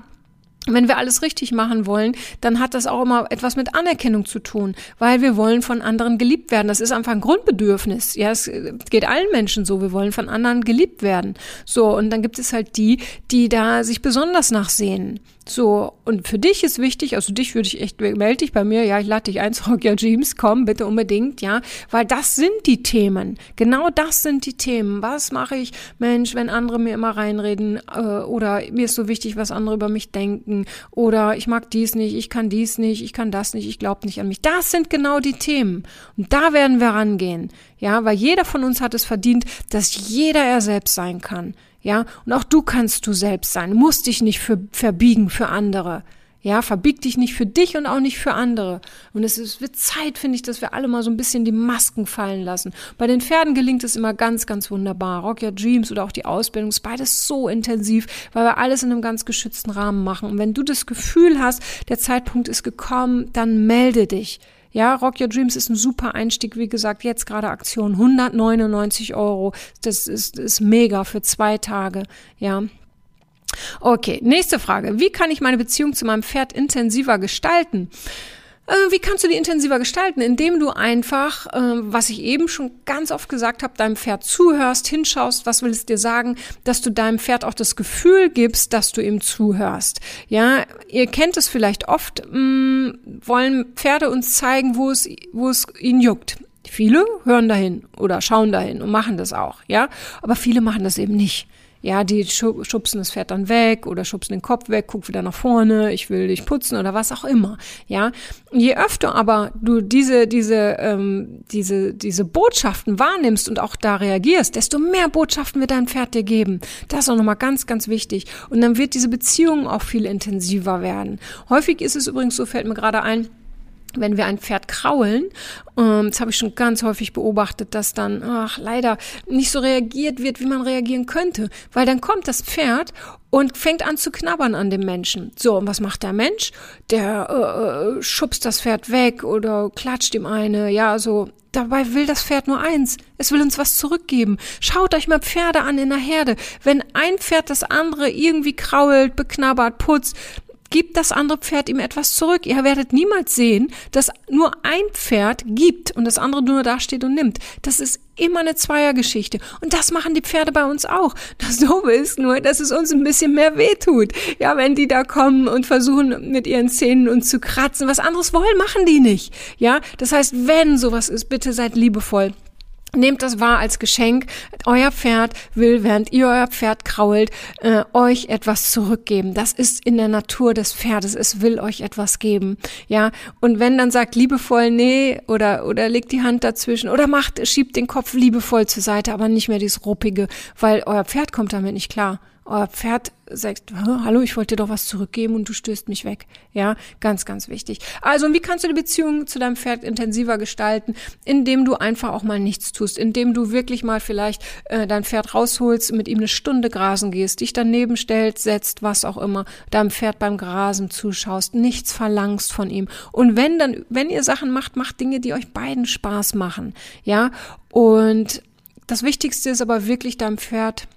wenn 0.74 0.88
wir 0.88 0.98
alles 0.98 1.22
richtig 1.22 1.52
machen 1.52 1.86
wollen, 1.86 2.14
dann 2.40 2.58
hat 2.58 2.74
das 2.74 2.86
auch 2.86 3.02
immer 3.02 3.26
etwas 3.30 3.56
mit 3.56 3.74
Anerkennung 3.74 4.26
zu 4.26 4.38
tun, 4.38 4.74
weil 4.98 5.22
wir 5.22 5.36
wollen 5.36 5.62
von 5.62 5.82
anderen 5.82 6.18
geliebt 6.18 6.50
werden. 6.50 6.68
Das 6.68 6.80
ist 6.80 6.92
einfach 6.92 7.12
ein 7.12 7.20
Grundbedürfnis. 7.20 8.14
Ja, 8.16 8.30
es 8.30 8.50
geht 8.90 9.08
allen 9.08 9.30
Menschen 9.32 9.64
so. 9.64 9.80
Wir 9.80 9.92
wollen 9.92 10.12
von 10.12 10.28
anderen 10.28 10.62
geliebt 10.62 11.02
werden. 11.02 11.34
So. 11.64 11.96
Und 11.96 12.10
dann 12.10 12.22
gibt 12.22 12.38
es 12.38 12.52
halt 12.52 12.76
die, 12.76 12.98
die 13.30 13.48
da 13.48 13.84
sich 13.84 14.02
besonders 14.02 14.50
nachsehen. 14.50 15.20
So, 15.50 15.94
und 16.04 16.28
für 16.28 16.38
dich 16.38 16.62
ist 16.62 16.78
wichtig, 16.78 17.14
also 17.14 17.32
dich 17.32 17.54
würde 17.54 17.68
ich 17.68 17.80
echt, 17.80 18.00
melde 18.00 18.36
dich 18.36 18.52
bei 18.52 18.64
mir, 18.64 18.84
ja, 18.84 19.00
ich 19.00 19.06
lade 19.06 19.24
dich 19.24 19.40
ein 19.40 19.54
Your 19.66 19.96
Dreams, 19.96 20.36
komm 20.36 20.66
bitte 20.66 20.86
unbedingt, 20.86 21.40
ja, 21.40 21.62
weil 21.90 22.04
das 22.04 22.34
sind 22.34 22.66
die 22.66 22.82
Themen, 22.82 23.38
genau 23.56 23.88
das 23.88 24.22
sind 24.22 24.44
die 24.44 24.58
Themen. 24.58 25.00
Was 25.00 25.32
mache 25.32 25.56
ich, 25.56 25.72
Mensch, 25.98 26.34
wenn 26.34 26.50
andere 26.50 26.78
mir 26.78 26.92
immer 26.92 27.16
reinreden 27.16 27.80
äh, 27.94 28.00
oder 28.00 28.62
mir 28.72 28.84
ist 28.84 28.94
so 28.94 29.08
wichtig, 29.08 29.36
was 29.36 29.50
andere 29.50 29.76
über 29.76 29.88
mich 29.88 30.10
denken 30.10 30.66
oder 30.90 31.36
ich 31.36 31.46
mag 31.46 31.70
dies 31.70 31.94
nicht, 31.94 32.14
ich 32.14 32.28
kann 32.28 32.50
dies 32.50 32.76
nicht, 32.76 33.02
ich 33.02 33.14
kann 33.14 33.30
das 33.30 33.54
nicht, 33.54 33.68
ich 33.68 33.78
glaube 33.78 34.06
nicht 34.06 34.20
an 34.20 34.28
mich. 34.28 34.42
Das 34.42 34.70
sind 34.70 34.90
genau 34.90 35.18
die 35.18 35.32
Themen 35.32 35.84
und 36.18 36.30
da 36.32 36.52
werden 36.52 36.78
wir 36.78 36.88
rangehen, 36.88 37.48
ja, 37.78 38.04
weil 38.04 38.16
jeder 38.16 38.44
von 38.44 38.64
uns 38.64 38.82
hat 38.82 38.92
es 38.92 39.06
verdient, 39.06 39.46
dass 39.70 40.08
jeder 40.08 40.44
er 40.44 40.60
selbst 40.60 40.94
sein 40.94 41.22
kann. 41.22 41.54
Ja, 41.80 42.06
und 42.26 42.32
auch 42.32 42.44
du 42.44 42.62
kannst 42.62 43.06
du 43.06 43.12
selbst 43.12 43.52
sein, 43.52 43.72
musst 43.72 44.06
dich 44.06 44.20
nicht 44.20 44.40
für, 44.40 44.58
verbiegen 44.72 45.30
für 45.30 45.48
andere. 45.48 46.02
Ja, 46.40 46.62
verbieg 46.62 47.00
dich 47.00 47.16
nicht 47.16 47.34
für 47.34 47.46
dich 47.46 47.76
und 47.76 47.86
auch 47.86 47.98
nicht 47.98 48.18
für 48.18 48.32
andere. 48.32 48.80
Und 49.12 49.24
es 49.24 49.38
ist, 49.38 49.60
wird 49.60 49.74
Zeit, 49.74 50.18
finde 50.18 50.36
ich, 50.36 50.42
dass 50.42 50.60
wir 50.60 50.72
alle 50.72 50.86
mal 50.86 51.02
so 51.02 51.10
ein 51.10 51.16
bisschen 51.16 51.44
die 51.44 51.52
Masken 51.52 52.06
fallen 52.06 52.44
lassen. 52.44 52.72
Bei 52.96 53.08
den 53.08 53.20
Pferden 53.20 53.54
gelingt 53.54 53.82
es 53.82 53.96
immer 53.96 54.14
ganz, 54.14 54.46
ganz 54.46 54.70
wunderbar. 54.70 55.22
Rock 55.22 55.42
Your 55.42 55.50
Dreams 55.50 55.90
oder 55.90 56.04
auch 56.04 56.12
die 56.12 56.24
Ausbildung 56.24 56.68
ist 56.68 56.80
beides 56.80 57.26
so 57.26 57.48
intensiv, 57.48 58.06
weil 58.32 58.44
wir 58.44 58.56
alles 58.58 58.84
in 58.84 58.92
einem 58.92 59.02
ganz 59.02 59.24
geschützten 59.24 59.70
Rahmen 59.70 60.04
machen. 60.04 60.30
Und 60.30 60.38
wenn 60.38 60.54
du 60.54 60.62
das 60.62 60.86
Gefühl 60.86 61.40
hast, 61.40 61.60
der 61.88 61.98
Zeitpunkt 61.98 62.46
ist 62.46 62.62
gekommen, 62.62 63.30
dann 63.32 63.66
melde 63.66 64.06
dich. 64.06 64.38
Ja, 64.78 64.94
Rock 64.94 65.20
Your 65.20 65.26
Dreams 65.26 65.56
ist 65.56 65.70
ein 65.70 65.74
super 65.74 66.14
Einstieg. 66.14 66.56
Wie 66.56 66.68
gesagt, 66.68 67.02
jetzt 67.02 67.26
gerade 67.26 67.48
Aktion 67.48 67.94
199 67.94 69.16
Euro. 69.16 69.52
Das 69.82 70.06
ist, 70.06 70.38
ist 70.38 70.60
mega 70.60 71.02
für 71.02 71.20
zwei 71.20 71.58
Tage. 71.58 72.04
Ja. 72.38 72.62
Okay, 73.80 74.20
nächste 74.22 74.60
Frage. 74.60 75.00
Wie 75.00 75.10
kann 75.10 75.32
ich 75.32 75.40
meine 75.40 75.58
Beziehung 75.58 75.94
zu 75.94 76.04
meinem 76.04 76.22
Pferd 76.22 76.52
intensiver 76.52 77.18
gestalten? 77.18 77.90
Äh, 78.68 78.92
wie 78.92 78.98
kannst 78.98 79.24
du 79.24 79.28
die 79.28 79.36
intensiver 79.36 79.78
gestalten? 79.78 80.20
Indem 80.20 80.60
du 80.60 80.68
einfach, 80.68 81.46
äh, 81.46 81.80
was 81.80 82.10
ich 82.10 82.22
eben 82.22 82.48
schon 82.48 82.70
ganz 82.84 83.10
oft 83.10 83.30
gesagt 83.30 83.62
habe, 83.62 83.72
deinem 83.76 83.96
Pferd 83.96 84.24
zuhörst, 84.24 84.86
hinschaust, 84.86 85.46
was 85.46 85.62
will 85.62 85.70
es 85.70 85.86
dir 85.86 85.96
sagen, 85.96 86.36
dass 86.64 86.82
du 86.82 86.90
deinem 86.90 87.18
Pferd 87.18 87.46
auch 87.46 87.54
das 87.54 87.76
Gefühl 87.76 88.28
gibst, 88.28 88.74
dass 88.74 88.92
du 88.92 89.00
ihm 89.00 89.22
zuhörst. 89.22 90.00
Ja, 90.28 90.64
ihr 90.88 91.06
kennt 91.06 91.38
es 91.38 91.48
vielleicht 91.48 91.88
oft, 91.88 92.22
mh, 92.30 92.38
mm, 92.38 92.98
wollen 93.24 93.72
Pferde 93.74 94.10
uns 94.10 94.34
zeigen, 94.34 94.76
wo 94.76 94.90
es, 94.90 95.08
wo 95.32 95.48
es 95.48 95.66
ihnen 95.80 96.02
juckt. 96.02 96.36
Viele 96.68 97.06
hören 97.24 97.48
dahin 97.48 97.84
oder 97.96 98.20
schauen 98.20 98.52
dahin 98.52 98.82
und 98.82 98.90
machen 98.90 99.16
das 99.16 99.32
auch, 99.32 99.62
ja. 99.66 99.88
Aber 100.20 100.36
viele 100.36 100.60
machen 100.60 100.84
das 100.84 100.98
eben 100.98 101.16
nicht. 101.16 101.48
Ja, 101.80 102.02
die 102.02 102.24
schubsen 102.24 102.98
das 102.98 103.12
Pferd 103.12 103.30
dann 103.30 103.48
weg 103.48 103.86
oder 103.86 104.04
schubsen 104.04 104.32
den 104.34 104.42
Kopf 104.42 104.68
weg, 104.68 104.86
guck 104.88 105.06
wieder 105.06 105.22
nach 105.22 105.34
vorne, 105.34 105.92
ich 105.92 106.10
will 106.10 106.26
dich 106.26 106.44
putzen 106.44 106.76
oder 106.76 106.92
was 106.92 107.12
auch 107.12 107.24
immer. 107.24 107.56
Ja, 107.86 108.10
je 108.52 108.76
öfter 108.76 109.14
aber 109.14 109.52
du 109.60 109.80
diese 109.80 110.26
diese 110.26 110.76
ähm, 110.80 111.44
diese 111.50 111.94
diese 111.94 112.24
Botschaften 112.24 112.98
wahrnimmst 112.98 113.48
und 113.48 113.60
auch 113.60 113.76
da 113.76 113.96
reagierst, 113.96 114.56
desto 114.56 114.78
mehr 114.78 115.08
Botschaften 115.08 115.60
wird 115.60 115.70
dein 115.70 115.86
Pferd 115.86 116.14
dir 116.14 116.24
geben. 116.24 116.60
Das 116.88 117.00
ist 117.00 117.10
auch 117.10 117.16
nochmal 117.16 117.36
ganz 117.36 117.66
ganz 117.66 117.86
wichtig. 117.86 118.26
Und 118.50 118.60
dann 118.60 118.76
wird 118.76 118.94
diese 118.94 119.08
Beziehung 119.08 119.68
auch 119.68 119.82
viel 119.82 120.04
intensiver 120.04 120.82
werden. 120.82 121.20
Häufig 121.48 121.80
ist 121.80 121.94
es 121.94 122.08
übrigens 122.08 122.36
so, 122.36 122.46
fällt 122.46 122.66
mir 122.66 122.74
gerade 122.74 123.02
ein 123.02 123.28
wenn 123.96 124.16
wir 124.16 124.26
ein 124.26 124.38
Pferd 124.38 124.68
kraulen, 124.68 125.24
ähm, 125.76 126.08
das 126.10 126.20
habe 126.20 126.30
ich 126.30 126.36
schon 126.36 126.54
ganz 126.54 126.82
häufig 126.82 127.12
beobachtet, 127.12 127.74
dass 127.74 127.94
dann, 127.94 128.22
ach, 128.22 128.58
leider 128.58 128.98
nicht 129.28 129.50
so 129.50 129.60
reagiert 129.60 130.20
wird, 130.20 130.40
wie 130.40 130.46
man 130.46 130.62
reagieren 130.62 131.06
könnte. 131.06 131.48
Weil 131.72 131.86
dann 131.86 132.00
kommt 132.00 132.28
das 132.28 132.42
Pferd 132.42 132.92
und 133.30 133.56
fängt 133.56 133.86
an 133.86 133.96
zu 133.96 134.10
knabbern 134.10 134.54
an 134.54 134.70
dem 134.70 134.82
Menschen. 134.82 135.32
So, 135.36 135.56
und 135.58 135.66
was 135.66 135.80
macht 135.80 136.02
der 136.02 136.12
Mensch? 136.12 136.52
Der 136.90 137.28
äh, 137.30 137.98
äh 137.98 138.02
schubst 138.02 138.44
das 138.44 138.60
Pferd 138.60 138.90
weg 138.90 139.24
oder 139.24 139.70
klatscht 139.74 140.14
ihm 140.14 140.26
eine, 140.26 140.70
ja, 140.70 140.98
so. 140.98 141.28
Dabei 141.52 141.94
will 141.94 142.04
das 142.04 142.22
Pferd 142.22 142.46
nur 142.46 142.60
eins. 142.60 142.98
Es 143.16 143.32
will 143.32 143.40
uns 143.40 143.56
was 143.56 143.78
zurückgeben. 143.78 144.36
Schaut 144.60 144.94
euch 144.94 145.08
mal 145.08 145.18
Pferde 145.18 145.62
an 145.62 145.78
in 145.78 145.88
der 145.88 145.98
Herde. 145.98 146.36
Wenn 146.62 146.84
ein 146.92 147.16
Pferd 147.16 147.48
das 147.48 147.64
andere 147.64 148.10
irgendwie 148.10 148.54
krault, 148.54 149.16
beknabbert, 149.16 149.78
putzt, 149.78 150.14
gibt 150.70 150.96
das 150.96 151.12
andere 151.12 151.38
Pferd 151.38 151.68
ihm 151.68 151.78
etwas 151.78 152.14
zurück. 152.14 152.46
Ihr 152.46 152.62
werdet 152.64 152.92
niemals 152.92 153.34
sehen, 153.34 153.72
dass 153.92 154.10
nur 154.28 154.52
ein 154.62 154.82
Pferd 154.92 155.42
gibt 155.46 155.92
und 155.92 156.04
das 156.04 156.18
andere 156.18 156.42
nur 156.42 156.62
da 156.62 156.80
steht 156.80 157.04
und 157.04 157.14
nimmt. 157.14 157.38
Das 157.62 157.80
ist 157.80 158.00
immer 158.16 158.40
eine 158.40 158.54
Zweiergeschichte. 158.54 159.38
Und 159.60 159.72
das 159.72 159.92
machen 159.92 160.14
die 160.14 160.20
Pferde 160.20 160.52
bei 160.52 160.64
uns 160.64 160.84
auch. 160.84 161.14
Das 161.38 161.58
Doofe 161.58 161.92
ist 161.92 162.18
nur, 162.18 162.40
dass 162.40 162.60
es 162.60 162.72
uns 162.72 162.92
ein 162.92 163.04
bisschen 163.04 163.34
mehr 163.34 163.56
wehtut. 163.56 164.12
Ja, 164.38 164.56
wenn 164.56 164.74
die 164.74 164.88
da 164.88 165.04
kommen 165.04 165.48
und 165.48 165.66
versuchen 165.66 166.30
mit 166.30 166.46
ihren 166.46 166.68
Zähnen 166.68 167.08
uns 167.08 167.28
zu 167.30 167.40
kratzen. 167.40 167.88
Was 167.88 168.00
anderes 168.00 168.32
wollen, 168.32 168.58
machen 168.58 168.86
die 168.86 169.00
nicht. 169.00 169.32
Ja, 169.58 169.80
das 169.98 170.12
heißt, 170.12 170.46
wenn 170.46 170.78
sowas 170.78 171.08
ist, 171.08 171.26
bitte 171.26 171.52
seid 171.52 171.76
liebevoll. 171.76 172.32
Nehmt 172.96 173.22
das 173.22 173.38
wahr 173.38 173.58
als 173.58 173.78
Geschenk. 173.78 174.26
Euer 174.66 174.90
Pferd 174.90 175.34
will, 175.54 175.84
während 175.84 176.12
ihr 176.12 176.26
euer 176.26 176.46
Pferd 176.46 176.84
krault, 176.84 177.30
äh, 177.60 177.84
euch 177.92 178.26
etwas 178.28 178.70
zurückgeben. 178.70 179.34
Das 179.34 179.52
ist 179.52 179.84
in 179.84 179.96
der 179.96 180.08
Natur 180.08 180.54
des 180.54 180.72
Pferdes. 180.72 181.14
Es 181.14 181.40
will 181.40 181.60
euch 181.60 181.82
etwas 181.82 182.18
geben. 182.18 182.56
Ja. 182.86 183.10
Und 183.40 183.60
wenn 183.60 183.78
dann 183.78 183.90
sagt 183.90 184.14
liebevoll, 184.14 184.70
nee, 184.70 185.20
oder, 185.26 185.66
oder 185.66 185.88
legt 185.88 186.12
die 186.12 186.22
Hand 186.22 186.44
dazwischen, 186.44 186.88
oder 186.88 187.06
macht, 187.06 187.46
schiebt 187.46 187.76
den 187.76 187.86
Kopf 187.86 188.14
liebevoll 188.14 188.66
zur 188.66 188.82
Seite, 188.82 189.12
aber 189.12 189.28
nicht 189.28 189.48
mehr 189.48 189.58
dieses 189.58 189.84
ruppige, 189.84 190.28
weil 190.58 190.82
euer 190.86 191.04
Pferd 191.04 191.32
kommt 191.32 191.52
damit 191.52 191.74
nicht 191.74 191.90
klar 191.90 192.20
euer 192.48 192.66
Pferd 192.66 193.12
sagt, 193.30 193.72
hallo, 193.74 194.20
ich 194.22 194.36
wollte 194.36 194.56
dir 194.56 194.62
doch 194.62 194.70
was 194.70 194.86
zurückgeben 194.86 195.34
und 195.34 195.48
du 195.48 195.52
stößt 195.52 195.88
mich 195.88 196.04
weg. 196.04 196.26
Ja, 196.52 196.76
ganz, 197.00 197.24
ganz 197.26 197.48
wichtig. 197.48 197.80
Also, 198.00 198.32
wie 198.32 198.40
kannst 198.40 198.64
du 198.64 198.68
die 198.68 198.74
Beziehung 198.74 199.26
zu 199.26 199.38
deinem 199.38 199.56
Pferd 199.56 199.84
intensiver 199.84 200.38
gestalten? 200.38 200.94
Indem 201.24 201.64
du 201.64 201.74
einfach 201.74 202.10
auch 202.10 202.22
mal 202.22 202.40
nichts 202.40 202.72
tust, 202.72 202.96
indem 202.96 203.34
du 203.34 203.50
wirklich 203.50 203.84
mal 203.84 204.00
vielleicht 204.00 204.42
äh, 204.64 204.86
dein 204.86 205.04
Pferd 205.04 205.34
rausholst, 205.34 205.92
mit 205.92 206.08
ihm 206.08 206.18
eine 206.18 206.28
Stunde 206.28 206.70
grasen 206.70 207.10
gehst, 207.10 207.40
dich 207.40 207.52
daneben 207.52 207.96
stellst, 207.96 208.42
setzt, 208.44 208.82
was 208.82 209.04
auch 209.04 209.18
immer, 209.18 209.44
deinem 209.70 209.90
Pferd 209.90 210.18
beim 210.18 210.38
Grasen 210.38 210.90
zuschaust, 210.90 211.54
nichts 211.54 211.92
verlangst 211.92 212.52
von 212.52 212.70
ihm. 212.70 212.88
Und 213.12 213.36
wenn 213.36 213.58
dann, 213.58 213.84
wenn 213.90 214.08
ihr 214.08 214.22
Sachen 214.22 214.50
macht, 214.50 214.76
macht 214.76 215.00
Dinge, 215.00 215.20
die 215.20 215.34
euch 215.34 215.52
beiden 215.52 215.84
Spaß 215.84 216.34
machen. 216.34 216.74
Ja, 217.04 217.30
und 217.70 218.42
das 218.86 219.02
Wichtigste 219.02 219.50
ist 219.50 219.60
aber 219.60 219.86
wirklich 219.86 220.16
deinem 220.16 220.38
Pferd 220.38 220.88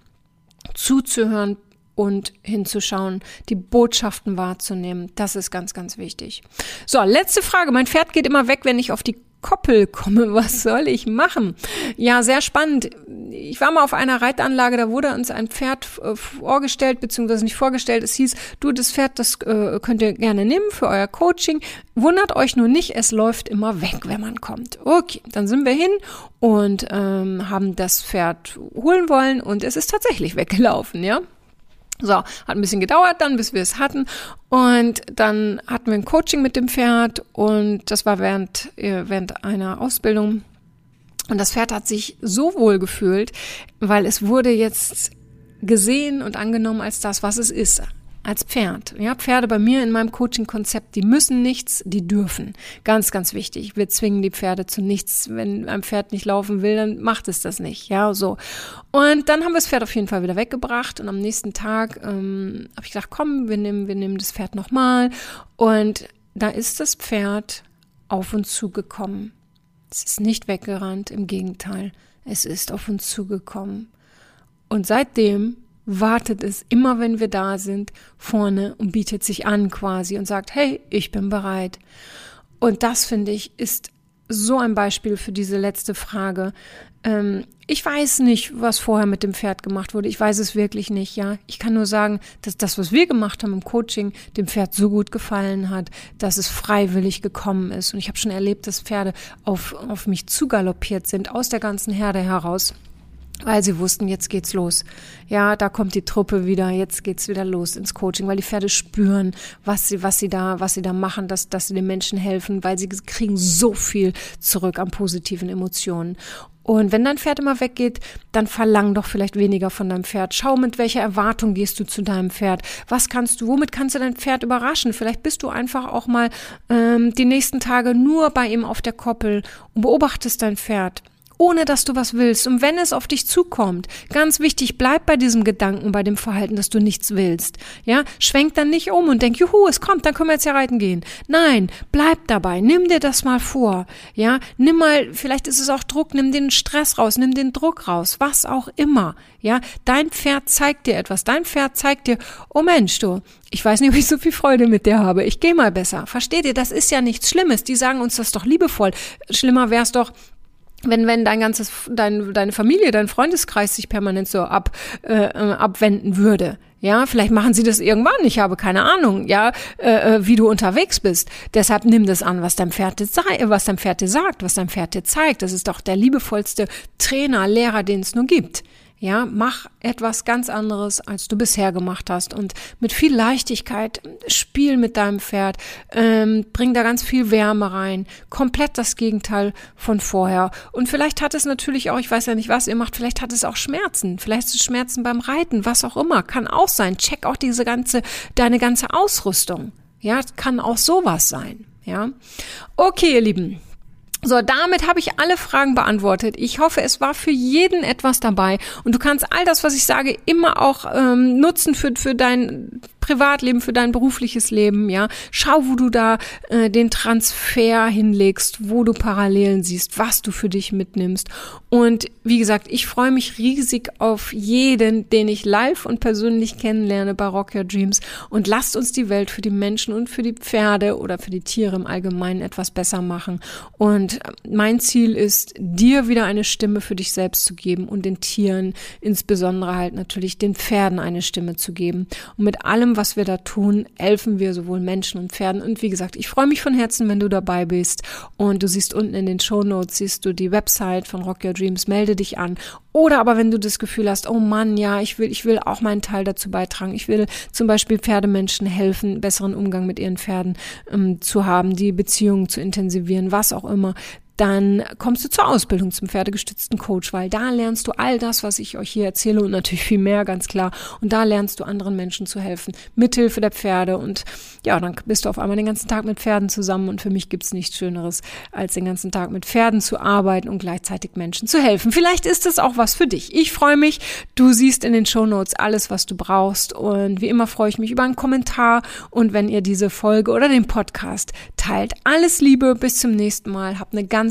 zuzuhören 0.74 1.58
und 1.96 2.34
hinzuschauen, 2.42 3.22
die 3.50 3.56
Botschaften 3.56 4.38
wahrzunehmen. 4.38 5.12
Das 5.16 5.36
ist 5.36 5.52
ganz, 5.52 5.74
ganz 5.74 5.98
wichtig. 5.98 6.42
So, 6.86 7.02
letzte 7.04 7.42
Frage. 7.42 7.72
Mein 7.72 7.88
Pferd 7.88 8.14
geht 8.14 8.26
immer 8.26 8.48
weg, 8.48 8.62
wenn 8.64 8.80
ich 8.80 8.92
auf 8.92 9.04
die 9.04 9.18
Koppel 9.42 9.88
komme. 9.88 10.34
Was 10.34 10.64
soll 10.64 10.88
ich 10.88 11.08
machen? 11.08 11.56
Ja, 11.98 12.24
sehr 12.24 12.42
spannend. 12.42 12.90
Ich 13.32 13.60
war 13.62 13.72
mal 13.72 13.84
auf 13.84 13.94
einer 13.94 14.22
Reitanlage, 14.22 14.78
da 14.78 14.90
wurde 14.90 15.14
uns 15.14 15.32
ein 15.32 15.48
Pferd 15.48 15.88
äh, 16.04 16.16
vorgestellt, 16.16 17.00
beziehungsweise 17.00 17.44
nicht 17.44 17.56
vorgestellt. 17.56 18.04
Es 18.04 18.14
hieß, 18.16 18.36
du, 18.60 18.72
das 18.72 18.92
Pferd, 18.92 19.20
das 19.20 19.36
äh, 19.42 19.80
könnt 19.82 20.02
ihr 20.02 20.14
gerne 20.14 20.46
nehmen 20.46 20.70
für 20.72 20.88
euer 20.88 21.08
Coaching. 21.08 21.62
Wundert 21.96 22.36
euch 22.36 22.56
nur 22.56 22.68
nicht, 22.68 22.96
es 22.96 23.12
läuft 23.12 23.50
immer 23.50 23.82
weg, 23.82 24.02
wenn 24.06 24.22
man 24.22 24.42
kommt. 24.42 24.80
Okay, 24.84 25.22
dann 25.32 25.48
sind 25.48 25.66
wir 25.66 25.74
hin 25.74 25.92
und 26.40 26.86
ähm, 26.90 27.50
haben 27.50 27.76
das 27.76 28.02
Pferd 28.02 28.60
holen 28.74 29.10
wollen 29.10 29.42
und 29.42 29.64
es 29.64 29.76
ist 29.76 29.90
tatsächlich 29.90 30.36
weggelaufen, 30.36 31.04
ja. 31.04 31.22
So, 32.02 32.16
hat 32.16 32.26
ein 32.48 32.62
bisschen 32.62 32.80
gedauert 32.80 33.18
dann, 33.20 33.38
bis 33.38 33.54
wir 33.54 33.62
es 33.62 33.78
hatten. 33.78 34.06
Und 34.50 35.02
dann 35.14 35.62
hatten 35.68 35.88
wir 35.88 35.94
ein 35.94 36.06
Coaching 36.06 36.42
mit 36.42 36.56
dem 36.56 36.68
Pferd 36.68 37.24
und 37.34 37.90
das 37.90 38.06
war 38.06 38.20
während, 38.20 38.72
äh, 38.78 39.04
während 39.08 39.44
einer 39.44 39.82
Ausbildung. 39.82 40.44
Und 41.30 41.38
das 41.38 41.54
Pferd 41.54 41.72
hat 41.72 41.88
sich 41.88 42.18
so 42.22 42.54
wohl 42.56 42.80
gefühlt, 42.80 43.32
weil 43.80 44.06
es 44.06 44.26
wurde 44.26 44.50
jetzt 44.50 45.12
gesehen 45.62 46.22
und 46.22 46.36
angenommen 46.36 46.82
als 46.82 47.00
das, 47.00 47.24
was 47.24 47.38
es 47.38 47.52
ist 47.52 47.82
als 48.24 48.44
Pferd. 48.44 48.94
Ja, 49.00 49.16
Pferde 49.16 49.48
bei 49.48 49.58
mir 49.58 49.82
in 49.82 49.92
meinem 49.92 50.12
Coaching-Konzept, 50.12 50.96
die 50.96 51.02
müssen 51.02 51.42
nichts, 51.42 51.82
die 51.86 52.08
dürfen. 52.08 52.54
Ganz, 52.84 53.12
ganz 53.12 53.34
wichtig. 53.34 53.76
Wir 53.76 53.90
zwingen 53.90 54.22
die 54.22 54.30
Pferde 54.30 54.68
zu 54.68 54.82
nichts. 54.82 55.30
Wenn 55.30 55.68
ein 55.68 55.82
Pferd 55.82 56.12
nicht 56.12 56.26
laufen 56.26 56.62
will, 56.62 56.76
dann 56.76 57.02
macht 57.02 57.28
es 57.28 57.42
das 57.42 57.60
nicht. 57.60 57.90
Ja, 57.90 58.14
so. 58.14 58.38
Und 58.92 59.28
dann 59.28 59.44
haben 59.44 59.54
wir 59.54 59.58
das 59.58 59.68
Pferd 59.68 59.84
auf 59.84 59.96
jeden 59.96 60.08
Fall 60.08 60.22
wieder 60.22 60.36
weggebracht 60.36 61.00
und 61.00 61.10
am 61.10 61.20
nächsten 61.20 61.54
Tag 61.54 62.00
ähm, 62.04 62.70
habe 62.76 62.86
ich 62.86 62.92
gedacht, 62.92 63.10
komm, 63.10 63.50
wir 63.50 63.58
nehmen, 63.58 63.88
wir 63.88 63.96
nehmen 63.96 64.18
das 64.18 64.32
Pferd 64.32 64.54
nochmal. 64.54 65.10
Und 65.56 66.08
da 66.36 66.50
ist 66.50 66.80
das 66.80 66.96
Pferd 66.96 67.64
auf 68.08 68.34
uns 68.34 68.54
zugekommen. 68.54 69.32
Es 69.90 70.04
ist 70.04 70.20
nicht 70.22 70.48
weggerannt, 70.48 71.10
im 71.10 71.28
Gegenteil. 71.28 71.92
Es 72.24 72.46
ist 72.46 72.72
auf 72.72 72.88
uns 72.88 73.10
zugekommen. 73.10 73.90
Und 74.70 74.86
seitdem 74.86 75.58
wartet 75.86 76.44
es 76.44 76.66
immer, 76.70 77.00
wenn 77.00 77.20
wir 77.20 77.28
da 77.28 77.58
sind, 77.58 77.92
vorne 78.18 78.76
und 78.76 78.92
bietet 78.92 79.24
sich 79.24 79.46
an 79.46 79.70
quasi 79.70 80.18
und 80.18 80.26
sagt, 80.26 80.54
hey, 80.54 80.82
ich 80.90 81.12
bin 81.12 81.30
bereit. 81.30 81.80
Und 82.60 82.84
das 82.84 83.06
finde 83.06 83.32
ich 83.32 83.60
ist 83.60 83.92
so 84.30 84.60
ein 84.60 84.76
Beispiel 84.76 85.18
für 85.18 85.32
diese 85.32 85.58
letzte 85.58 85.94
Frage. 85.94 86.54
Ähm, 87.04 87.46
ich 87.68 87.84
weiß 87.86 88.20
nicht, 88.20 88.60
was 88.60 88.80
vorher 88.80 89.06
mit 89.06 89.24
dem 89.24 89.34
Pferd 89.34 89.64
gemacht 89.64 89.94
wurde. 89.94 90.10
Ich 90.10 90.20
weiß 90.20 90.40
es 90.40 90.56
wirklich 90.56 90.90
nicht, 90.90 91.16
ja. 91.16 91.38
Ich 91.48 91.58
kann 91.58 91.74
nur 91.74 91.86
sagen, 91.86 92.20
dass 92.42 92.58
das, 92.58 92.78
was 92.78 92.92
wir 92.92 93.08
gemacht 93.08 93.44
haben 93.44 93.54
im 93.54 93.64
Coaching, 93.64 94.14
dem 94.38 94.48
Pferd 94.48 94.74
so 94.74 94.90
gut 94.90 95.12
gefallen 95.12 95.70
hat, 95.70 95.90
dass 96.18 96.38
es 96.38 96.48
freiwillig 96.48 97.22
gekommen 97.22 97.72
ist. 97.72 97.94
Und 97.94 98.00
ich 98.00 98.08
habe 98.08 98.18
schon 98.18 98.32
erlebt, 98.32 98.68
dass 98.68 98.82
Pferde 98.82 99.14
auf, 99.44 99.74
auf 99.74 100.08
mich 100.08 100.28
zugaloppiert 100.28 101.08
sind, 101.08 101.32
aus 101.32 101.50
der 101.50 101.60
ganzen 101.60 101.94
Herde 101.94 102.20
heraus 102.20 102.74
weil 103.44 103.64
sie 103.64 103.80
wussten, 103.80 104.08
jetzt 104.08 104.30
geht's 104.30 104.54
los. 104.54 104.84
Ja, 105.28 105.56
da 105.56 105.70
kommt 105.70 105.96
die 105.96 106.04
Truppe 106.04 106.46
wieder, 106.46 106.70
jetzt 106.70 107.04
geht's 107.04 107.28
wieder 107.28 107.46
los 107.46 107.76
ins 107.76 107.94
Coaching, 107.94 108.28
weil 108.28 108.38
die 108.38 108.44
Pferde 108.44 108.70
spüren, 108.70 109.32
was 109.66 109.88
sie, 109.88 110.04
was 110.04 110.20
sie 110.20 110.30
da, 110.30 110.60
was 110.60 110.74
sie 110.74 110.82
da 110.82 110.94
machen, 110.94 111.28
dass, 111.28 111.50
dass 111.50 111.68
sie 111.68 111.74
den 111.74 111.88
Menschen 111.88 112.18
helfen, 112.18 112.64
weil 112.64 112.78
sie 112.78 112.90
kriegen 112.90 113.38
so 113.38 113.74
viel 113.74 114.14
zurück 114.40 114.80
an 114.80 114.92
positiven 114.92 115.50
Emotionen. 115.50 116.18
Und 116.64 116.92
wenn 116.92 117.04
dein 117.04 117.18
Pferd 117.18 117.40
immer 117.40 117.60
weggeht, 117.60 118.00
dann 118.32 118.46
verlang 118.46 118.94
doch 118.94 119.06
vielleicht 119.06 119.36
weniger 119.36 119.70
von 119.70 119.90
deinem 119.90 120.04
Pferd. 120.04 120.34
Schau, 120.34 120.56
mit 120.56 120.78
welcher 120.78 121.02
Erwartung 121.02 121.54
gehst 121.54 121.80
du 121.80 121.86
zu 121.86 122.04
deinem 122.04 122.30
Pferd. 122.30 122.62
Was 122.88 123.10
kannst 123.10 123.42
du, 123.42 123.48
womit 123.48 123.72
kannst 123.72 123.96
du 123.96 124.00
dein 124.00 124.16
Pferd 124.16 124.44
überraschen? 124.44 124.94
Vielleicht 124.94 125.24
bist 125.24 125.42
du 125.44 125.50
einfach 125.50 125.92
auch 125.92 126.08
mal 126.08 126.30
ähm, 126.70 127.14
die 127.16 127.26
nächsten 127.26 127.60
Tage 127.60 127.96
nur 127.96 128.30
bei 128.30 128.48
ihm 128.48 128.64
auf 128.64 128.82
der 128.82 128.94
Koppel 128.94 129.42
und 129.74 129.82
beobachtest 129.82 130.42
dein 130.42 130.56
Pferd 130.56 131.02
ohne 131.42 131.66
dass 131.66 131.86
du 131.86 131.96
was 131.96 132.14
willst. 132.14 132.46
Und 132.46 132.62
wenn 132.62 132.78
es 132.78 132.94
auf 132.94 133.08
dich 133.08 133.26
zukommt, 133.26 133.88
ganz 134.14 134.40
wichtig, 134.40 134.78
bleib 134.78 135.08
bei 135.08 135.18
diesem 135.18 135.44
Gedanken, 135.44 135.92
bei 135.92 136.04
dem 136.04 136.16
Verhalten, 136.16 136.56
dass 136.56 136.70
du 136.70 136.78
nichts 136.78 137.16
willst. 137.16 137.58
Ja, 137.84 138.04
schwenk 138.20 138.54
dann 138.54 138.70
nicht 138.70 138.92
um 138.92 139.10
und 139.10 139.24
denk, 139.24 139.38
juhu, 139.38 139.68
es 139.68 139.82
kommt, 139.82 140.06
dann 140.06 140.14
können 140.14 140.30
wir 140.30 140.34
jetzt 140.34 140.46
ja 140.46 140.52
reiten 140.52 140.78
gehen. 140.78 141.04
Nein, 141.28 141.72
bleib 141.92 142.28
dabei, 142.28 142.62
nimm 142.62 142.88
dir 142.88 143.00
das 143.00 143.24
mal 143.24 143.40
vor. 143.40 143.88
Ja, 144.14 144.40
nimm 144.58 144.78
mal, 144.78 145.12
vielleicht 145.14 145.48
ist 145.48 145.60
es 145.60 145.70
auch 145.70 145.84
Druck, 145.84 146.14
nimm 146.14 146.32
den 146.32 146.52
Stress 146.52 147.00
raus, 147.00 147.18
nimm 147.18 147.34
den 147.34 147.54
Druck 147.54 147.88
raus, 147.88 148.18
was 148.20 148.46
auch 148.46 148.70
immer. 148.76 149.16
Ja, 149.40 149.62
dein 149.84 150.12
Pferd 150.12 150.48
zeigt 150.48 150.86
dir 150.86 150.96
etwas. 150.96 151.24
Dein 151.24 151.46
Pferd 151.46 151.76
zeigt 151.76 152.06
dir, 152.06 152.20
oh 152.54 152.62
Mensch, 152.62 153.00
du, 153.00 153.22
ich 153.50 153.66
weiß 153.66 153.82
nicht, 153.82 153.90
ob 153.90 153.96
ich 153.96 154.06
so 154.06 154.20
viel 154.20 154.32
Freude 154.32 154.68
mit 154.68 154.86
dir 154.86 155.00
habe. 155.00 155.24
Ich 155.24 155.40
gehe 155.40 155.56
mal 155.56 155.72
besser. 155.72 156.06
Versteht 156.06 156.46
ihr? 156.46 156.54
Das 156.54 156.72
ist 156.72 156.92
ja 156.92 157.02
nichts 157.02 157.32
Schlimmes. 157.32 157.64
Die 157.64 157.76
sagen 157.76 158.00
uns 158.00 158.18
das 158.18 158.32
doch 158.32 158.46
liebevoll. 158.46 158.92
Schlimmer 159.32 159.72
wäre 159.72 159.82
es 159.82 159.92
doch, 159.92 160.14
wenn 160.84 161.08
wenn 161.08 161.26
dein 161.26 161.40
ganzes 161.40 161.72
dein, 161.90 162.34
deine 162.34 162.52
Familie 162.52 162.92
dein 162.92 163.08
Freundeskreis 163.08 163.76
sich 163.76 163.90
permanent 163.90 164.28
so 164.28 164.42
ab 164.42 164.72
äh, 165.04 165.14
äh, 165.14 165.54
abwenden 165.54 166.18
würde 166.18 166.58
ja 166.80 167.06
vielleicht 167.06 167.32
machen 167.32 167.54
sie 167.54 167.64
das 167.64 167.80
irgendwann 167.80 168.14
ich 168.24 168.40
habe 168.40 168.56
keine 168.56 168.84
Ahnung 168.84 169.28
ja 169.28 169.52
äh, 169.78 170.16
äh 170.16 170.28
wie 170.28 170.36
du 170.36 170.50
unterwegs 170.50 171.00
bist. 171.00 171.30
Deshalb 171.54 171.86
nimm 171.86 172.06
das 172.06 172.24
an 172.24 172.42
was 172.42 172.56
dein 172.56 172.72
Pferd 172.72 173.00
dir 173.00 173.08
was 173.50 173.66
dein 173.66 173.78
Pferd 173.78 174.02
dir 174.02 174.08
sagt 174.08 174.44
was 174.44 174.56
dein 174.56 174.70
Pferd 174.70 174.94
dir 174.94 175.04
zeigt. 175.04 175.42
Das 175.42 175.52
ist 175.52 175.68
doch 175.68 175.82
der 175.82 175.96
liebevollste 175.96 176.68
Trainer 176.98 177.48
Lehrer 177.48 177.84
den 177.84 178.02
es 178.02 178.16
nur 178.16 178.26
gibt 178.26 178.64
Ja, 179.02 179.26
mach 179.26 179.66
etwas 179.80 180.26
ganz 180.26 180.48
anderes, 180.48 181.02
als 181.02 181.28
du 181.28 181.36
bisher 181.36 181.72
gemacht 181.72 182.12
hast 182.12 182.36
und 182.36 182.54
mit 182.80 182.94
viel 182.94 183.12
Leichtigkeit 183.12 184.00
spiel 184.28 184.78
mit 184.78 184.96
deinem 184.96 185.20
Pferd, 185.20 185.58
ähm, 185.92 186.46
bring 186.54 186.76
da 186.76 186.84
ganz 186.84 187.02
viel 187.02 187.32
Wärme 187.32 187.72
rein, 187.72 188.06
komplett 188.30 188.78
das 188.78 188.96
Gegenteil 188.96 189.54
von 189.76 190.00
vorher. 190.00 190.52
Und 190.72 190.88
vielleicht 190.88 191.24
hat 191.24 191.34
es 191.34 191.46
natürlich 191.46 191.90
auch, 191.90 191.98
ich 191.98 192.12
weiß 192.12 192.28
ja 192.28 192.36
nicht, 192.36 192.48
was 192.48 192.68
ihr 192.68 192.76
macht, 192.76 192.96
vielleicht 192.96 193.24
hat 193.24 193.34
es 193.34 193.44
auch 193.44 193.56
Schmerzen, 193.56 194.20
vielleicht 194.20 194.50
ist 194.50 194.56
es 194.58 194.64
Schmerzen 194.64 195.02
beim 195.02 195.20
Reiten, 195.20 195.66
was 195.66 195.84
auch 195.84 195.98
immer, 195.98 196.22
kann 196.22 196.48
auch 196.48 196.68
sein. 196.68 196.98
Check 196.98 197.26
auch 197.26 197.38
diese 197.38 197.66
ganze, 197.66 198.04
deine 198.36 198.60
ganze 198.60 198.94
Ausrüstung. 198.94 199.72
Ja, 200.00 200.22
kann 200.36 200.60
auch 200.60 200.78
sowas 200.78 201.28
sein. 201.28 201.66
Ja, 201.84 202.10
okay, 202.76 203.16
ihr 203.16 203.22
Lieben. 203.22 203.60
So, 204.24 204.42
damit 204.42 204.88
habe 204.88 205.00
ich 205.00 205.20
alle 205.20 205.36
Fragen 205.36 205.74
beantwortet. 205.74 206.36
Ich 206.38 206.60
hoffe, 206.60 206.82
es 206.82 207.02
war 207.02 207.14
für 207.14 207.32
jeden 207.32 207.84
etwas 207.84 208.20
dabei 208.20 208.60
und 208.84 208.94
du 208.94 209.00
kannst 209.00 209.32
all 209.32 209.46
das, 209.46 209.64
was 209.64 209.76
ich 209.76 209.86
sage, 209.86 210.18
immer 210.26 210.62
auch 210.62 210.86
ähm, 210.94 211.40
nutzen 211.40 211.74
für, 211.74 211.94
für 211.96 212.14
dein 212.14 212.82
Privatleben, 213.02 213.60
für 213.60 213.74
dein 213.74 213.92
berufliches 213.92 214.52
Leben, 214.52 214.90
ja. 214.90 215.10
Schau, 215.32 215.64
wo 215.66 215.76
du 215.76 215.90
da 215.90 216.18
äh, 216.50 216.70
den 216.70 216.90
Transfer 216.90 217.88
hinlegst, 217.88 218.70
wo 218.70 218.84
du 218.84 218.94
Parallelen 218.94 219.64
siehst, 219.64 219.98
was 219.98 220.22
du 220.22 220.32
für 220.32 220.48
dich 220.48 220.72
mitnimmst. 220.72 221.28
Und 221.70 222.06
wie 222.24 222.38
gesagt, 222.38 222.68
ich 222.70 222.86
freue 222.86 223.12
mich 223.12 223.38
riesig 223.38 223.90
auf 224.00 224.32
jeden, 224.34 225.10
den 225.10 225.28
ich 225.28 225.46
live 225.46 225.86
und 225.86 226.00
persönlich 226.00 226.58
kennenlerne 226.58 227.16
bei 227.16 227.26
Rock 227.26 227.56
Your 227.56 227.64
Dreams. 227.64 228.02
Und 228.30 228.48
lasst 228.48 228.76
uns 228.76 228.92
die 228.92 229.10
Welt 229.10 229.32
für 229.32 229.42
die 229.42 229.50
Menschen 229.50 229.94
und 229.94 230.10
für 230.10 230.22
die 230.22 230.34
Pferde 230.34 230.98
oder 230.98 231.18
für 231.18 231.32
die 231.32 231.42
Tiere 231.42 231.76
im 231.76 231.88
Allgemeinen 231.88 232.42
etwas 232.42 232.72
besser 232.72 233.02
machen. 233.02 233.40
Und 233.78 234.20
mein 234.48 234.80
Ziel 234.80 235.16
ist, 235.16 235.54
dir 235.58 236.08
wieder 236.08 236.26
eine 236.26 236.44
Stimme 236.44 236.82
für 236.82 236.96
dich 236.96 237.12
selbst 237.12 237.46
zu 237.46 237.56
geben 237.56 237.88
und 237.88 238.06
den 238.06 238.20
Tieren, 238.20 238.74
insbesondere 239.00 239.76
halt 239.76 239.96
natürlich 239.96 240.38
den 240.38 240.54
Pferden 240.54 241.00
eine 241.00 241.22
Stimme 241.22 241.56
zu 241.56 241.74
geben. 241.74 242.08
Und 242.38 242.46
mit 242.46 242.64
allem, 242.64 242.91
was 242.98 243.16
wir 243.16 243.26
da 243.26 243.38
tun, 243.38 243.86
helfen 243.98 244.40
wir 244.40 244.54
sowohl 244.54 244.80
Menschen 244.80 245.20
und 245.20 245.32
Pferden. 245.32 245.62
Und 245.62 245.82
wie 245.82 245.90
gesagt, 245.90 246.16
ich 246.16 246.28
freue 246.28 246.48
mich 246.48 246.62
von 246.62 246.74
Herzen, 246.74 247.08
wenn 247.10 247.20
du 247.20 247.30
dabei 247.30 247.66
bist. 247.66 248.04
Und 248.38 248.64
du 248.64 248.68
siehst 248.68 248.94
unten 248.94 249.14
in 249.14 249.26
den 249.26 249.40
Show 249.40 249.64
Notes, 249.64 249.98
siehst 249.98 250.26
du 250.26 250.34
die 250.34 250.52
Website 250.52 251.08
von 251.08 251.22
Rock 251.22 251.44
Your 251.44 251.54
Dreams, 251.54 251.88
melde 251.88 252.16
dich 252.16 252.38
an. 252.38 252.56
Oder 252.94 253.20
aber 253.20 253.38
wenn 253.38 253.52
du 253.52 253.60
das 253.60 253.80
Gefühl 253.80 254.10
hast, 254.10 254.30
oh 254.30 254.40
Mann, 254.40 254.78
ja, 254.78 255.02
ich 255.02 255.18
will, 255.18 255.32
ich 255.32 255.46
will 255.46 255.60
auch 255.60 255.82
meinen 255.82 256.02
Teil 256.02 256.24
dazu 256.24 256.52
beitragen. 256.52 256.94
Ich 256.94 257.08
will 257.08 257.26
zum 257.52 257.68
Beispiel 257.68 258.00
Pferdemenschen 258.00 258.68
helfen, 258.68 259.22
besseren 259.22 259.56
Umgang 259.56 259.86
mit 259.86 260.00
ihren 260.00 260.18
Pferden 260.18 260.58
ähm, 260.92 261.22
zu 261.22 261.46
haben, 261.46 261.76
die 261.76 261.92
Beziehungen 261.92 262.50
zu 262.50 262.60
intensivieren, 262.62 263.32
was 263.32 263.54
auch 263.54 263.66
immer 263.66 263.96
dann 264.42 264.84
kommst 264.98 265.24
du 265.24 265.30
zur 265.30 265.48
Ausbildung 265.48 265.92
zum 265.92 266.08
pferdegestützten 266.08 266.80
Coach, 266.80 267.14
weil 267.14 267.30
da 267.30 267.52
lernst 267.52 267.88
du 267.88 267.92
all 267.92 268.18
das, 268.18 268.42
was 268.42 268.58
ich 268.58 268.76
euch 268.76 268.90
hier 268.90 269.06
erzähle 269.06 269.44
und 269.44 269.52
natürlich 269.52 269.84
viel 269.84 270.00
mehr, 270.00 270.26
ganz 270.26 270.48
klar. 270.48 270.72
Und 271.00 271.14
da 271.14 271.26
lernst 271.26 271.60
du 271.60 271.64
anderen 271.64 271.96
Menschen 271.96 272.26
zu 272.26 272.40
helfen, 272.40 272.74
mithilfe 272.96 273.40
der 273.40 273.52
Pferde. 273.52 274.00
Und 274.00 274.24
ja, 274.66 274.80
dann 274.80 274.96
bist 275.06 275.26
du 275.26 275.30
auf 275.30 275.38
einmal 275.38 275.58
den 275.58 275.68
ganzen 275.68 275.88
Tag 275.88 276.06
mit 276.06 276.20
Pferden 276.20 276.50
zusammen. 276.50 276.90
Und 276.90 277.02
für 277.02 277.12
mich 277.12 277.30
gibt's 277.30 277.54
nichts 277.54 277.78
Schöneres, 277.78 278.22
als 278.52 278.74
den 278.74 278.86
ganzen 278.86 279.12
Tag 279.12 279.30
mit 279.30 279.46
Pferden 279.46 279.80
zu 279.80 280.00
arbeiten 280.00 280.50
und 280.50 280.58
gleichzeitig 280.58 281.12
Menschen 281.14 281.48
zu 281.48 281.62
helfen. 281.62 281.92
Vielleicht 281.92 282.26
ist 282.26 282.48
es 282.48 282.58
auch 282.58 282.78
was 282.78 282.96
für 282.96 283.06
dich. 283.06 283.36
Ich 283.36 283.52
freue 283.52 283.78
mich. 283.78 284.00
Du 284.34 284.54
siehst 284.54 284.84
in 284.84 284.94
den 284.94 285.06
Show 285.06 285.28
Notes 285.28 285.54
alles, 285.54 285.92
was 285.92 286.08
du 286.08 286.18
brauchst. 286.18 286.74
Und 286.74 287.22
wie 287.22 287.30
immer 287.30 287.46
freue 287.46 287.70
ich 287.70 287.78
mich 287.78 287.92
über 287.92 288.02
einen 288.02 288.16
Kommentar 288.16 288.82
und 289.12 289.34
wenn 289.34 289.50
ihr 289.50 289.62
diese 289.62 289.92
Folge 289.92 290.32
oder 290.32 290.50
den 290.50 290.66
Podcast 290.66 291.32
teilt. 291.58 291.94
Alles 292.06 292.42
Liebe, 292.42 292.74
bis 292.74 292.98
zum 292.98 293.12
nächsten 293.12 293.52
Mal. 293.52 293.78
Hab 293.78 293.92
eine 293.92 294.04
ganz 294.04 294.31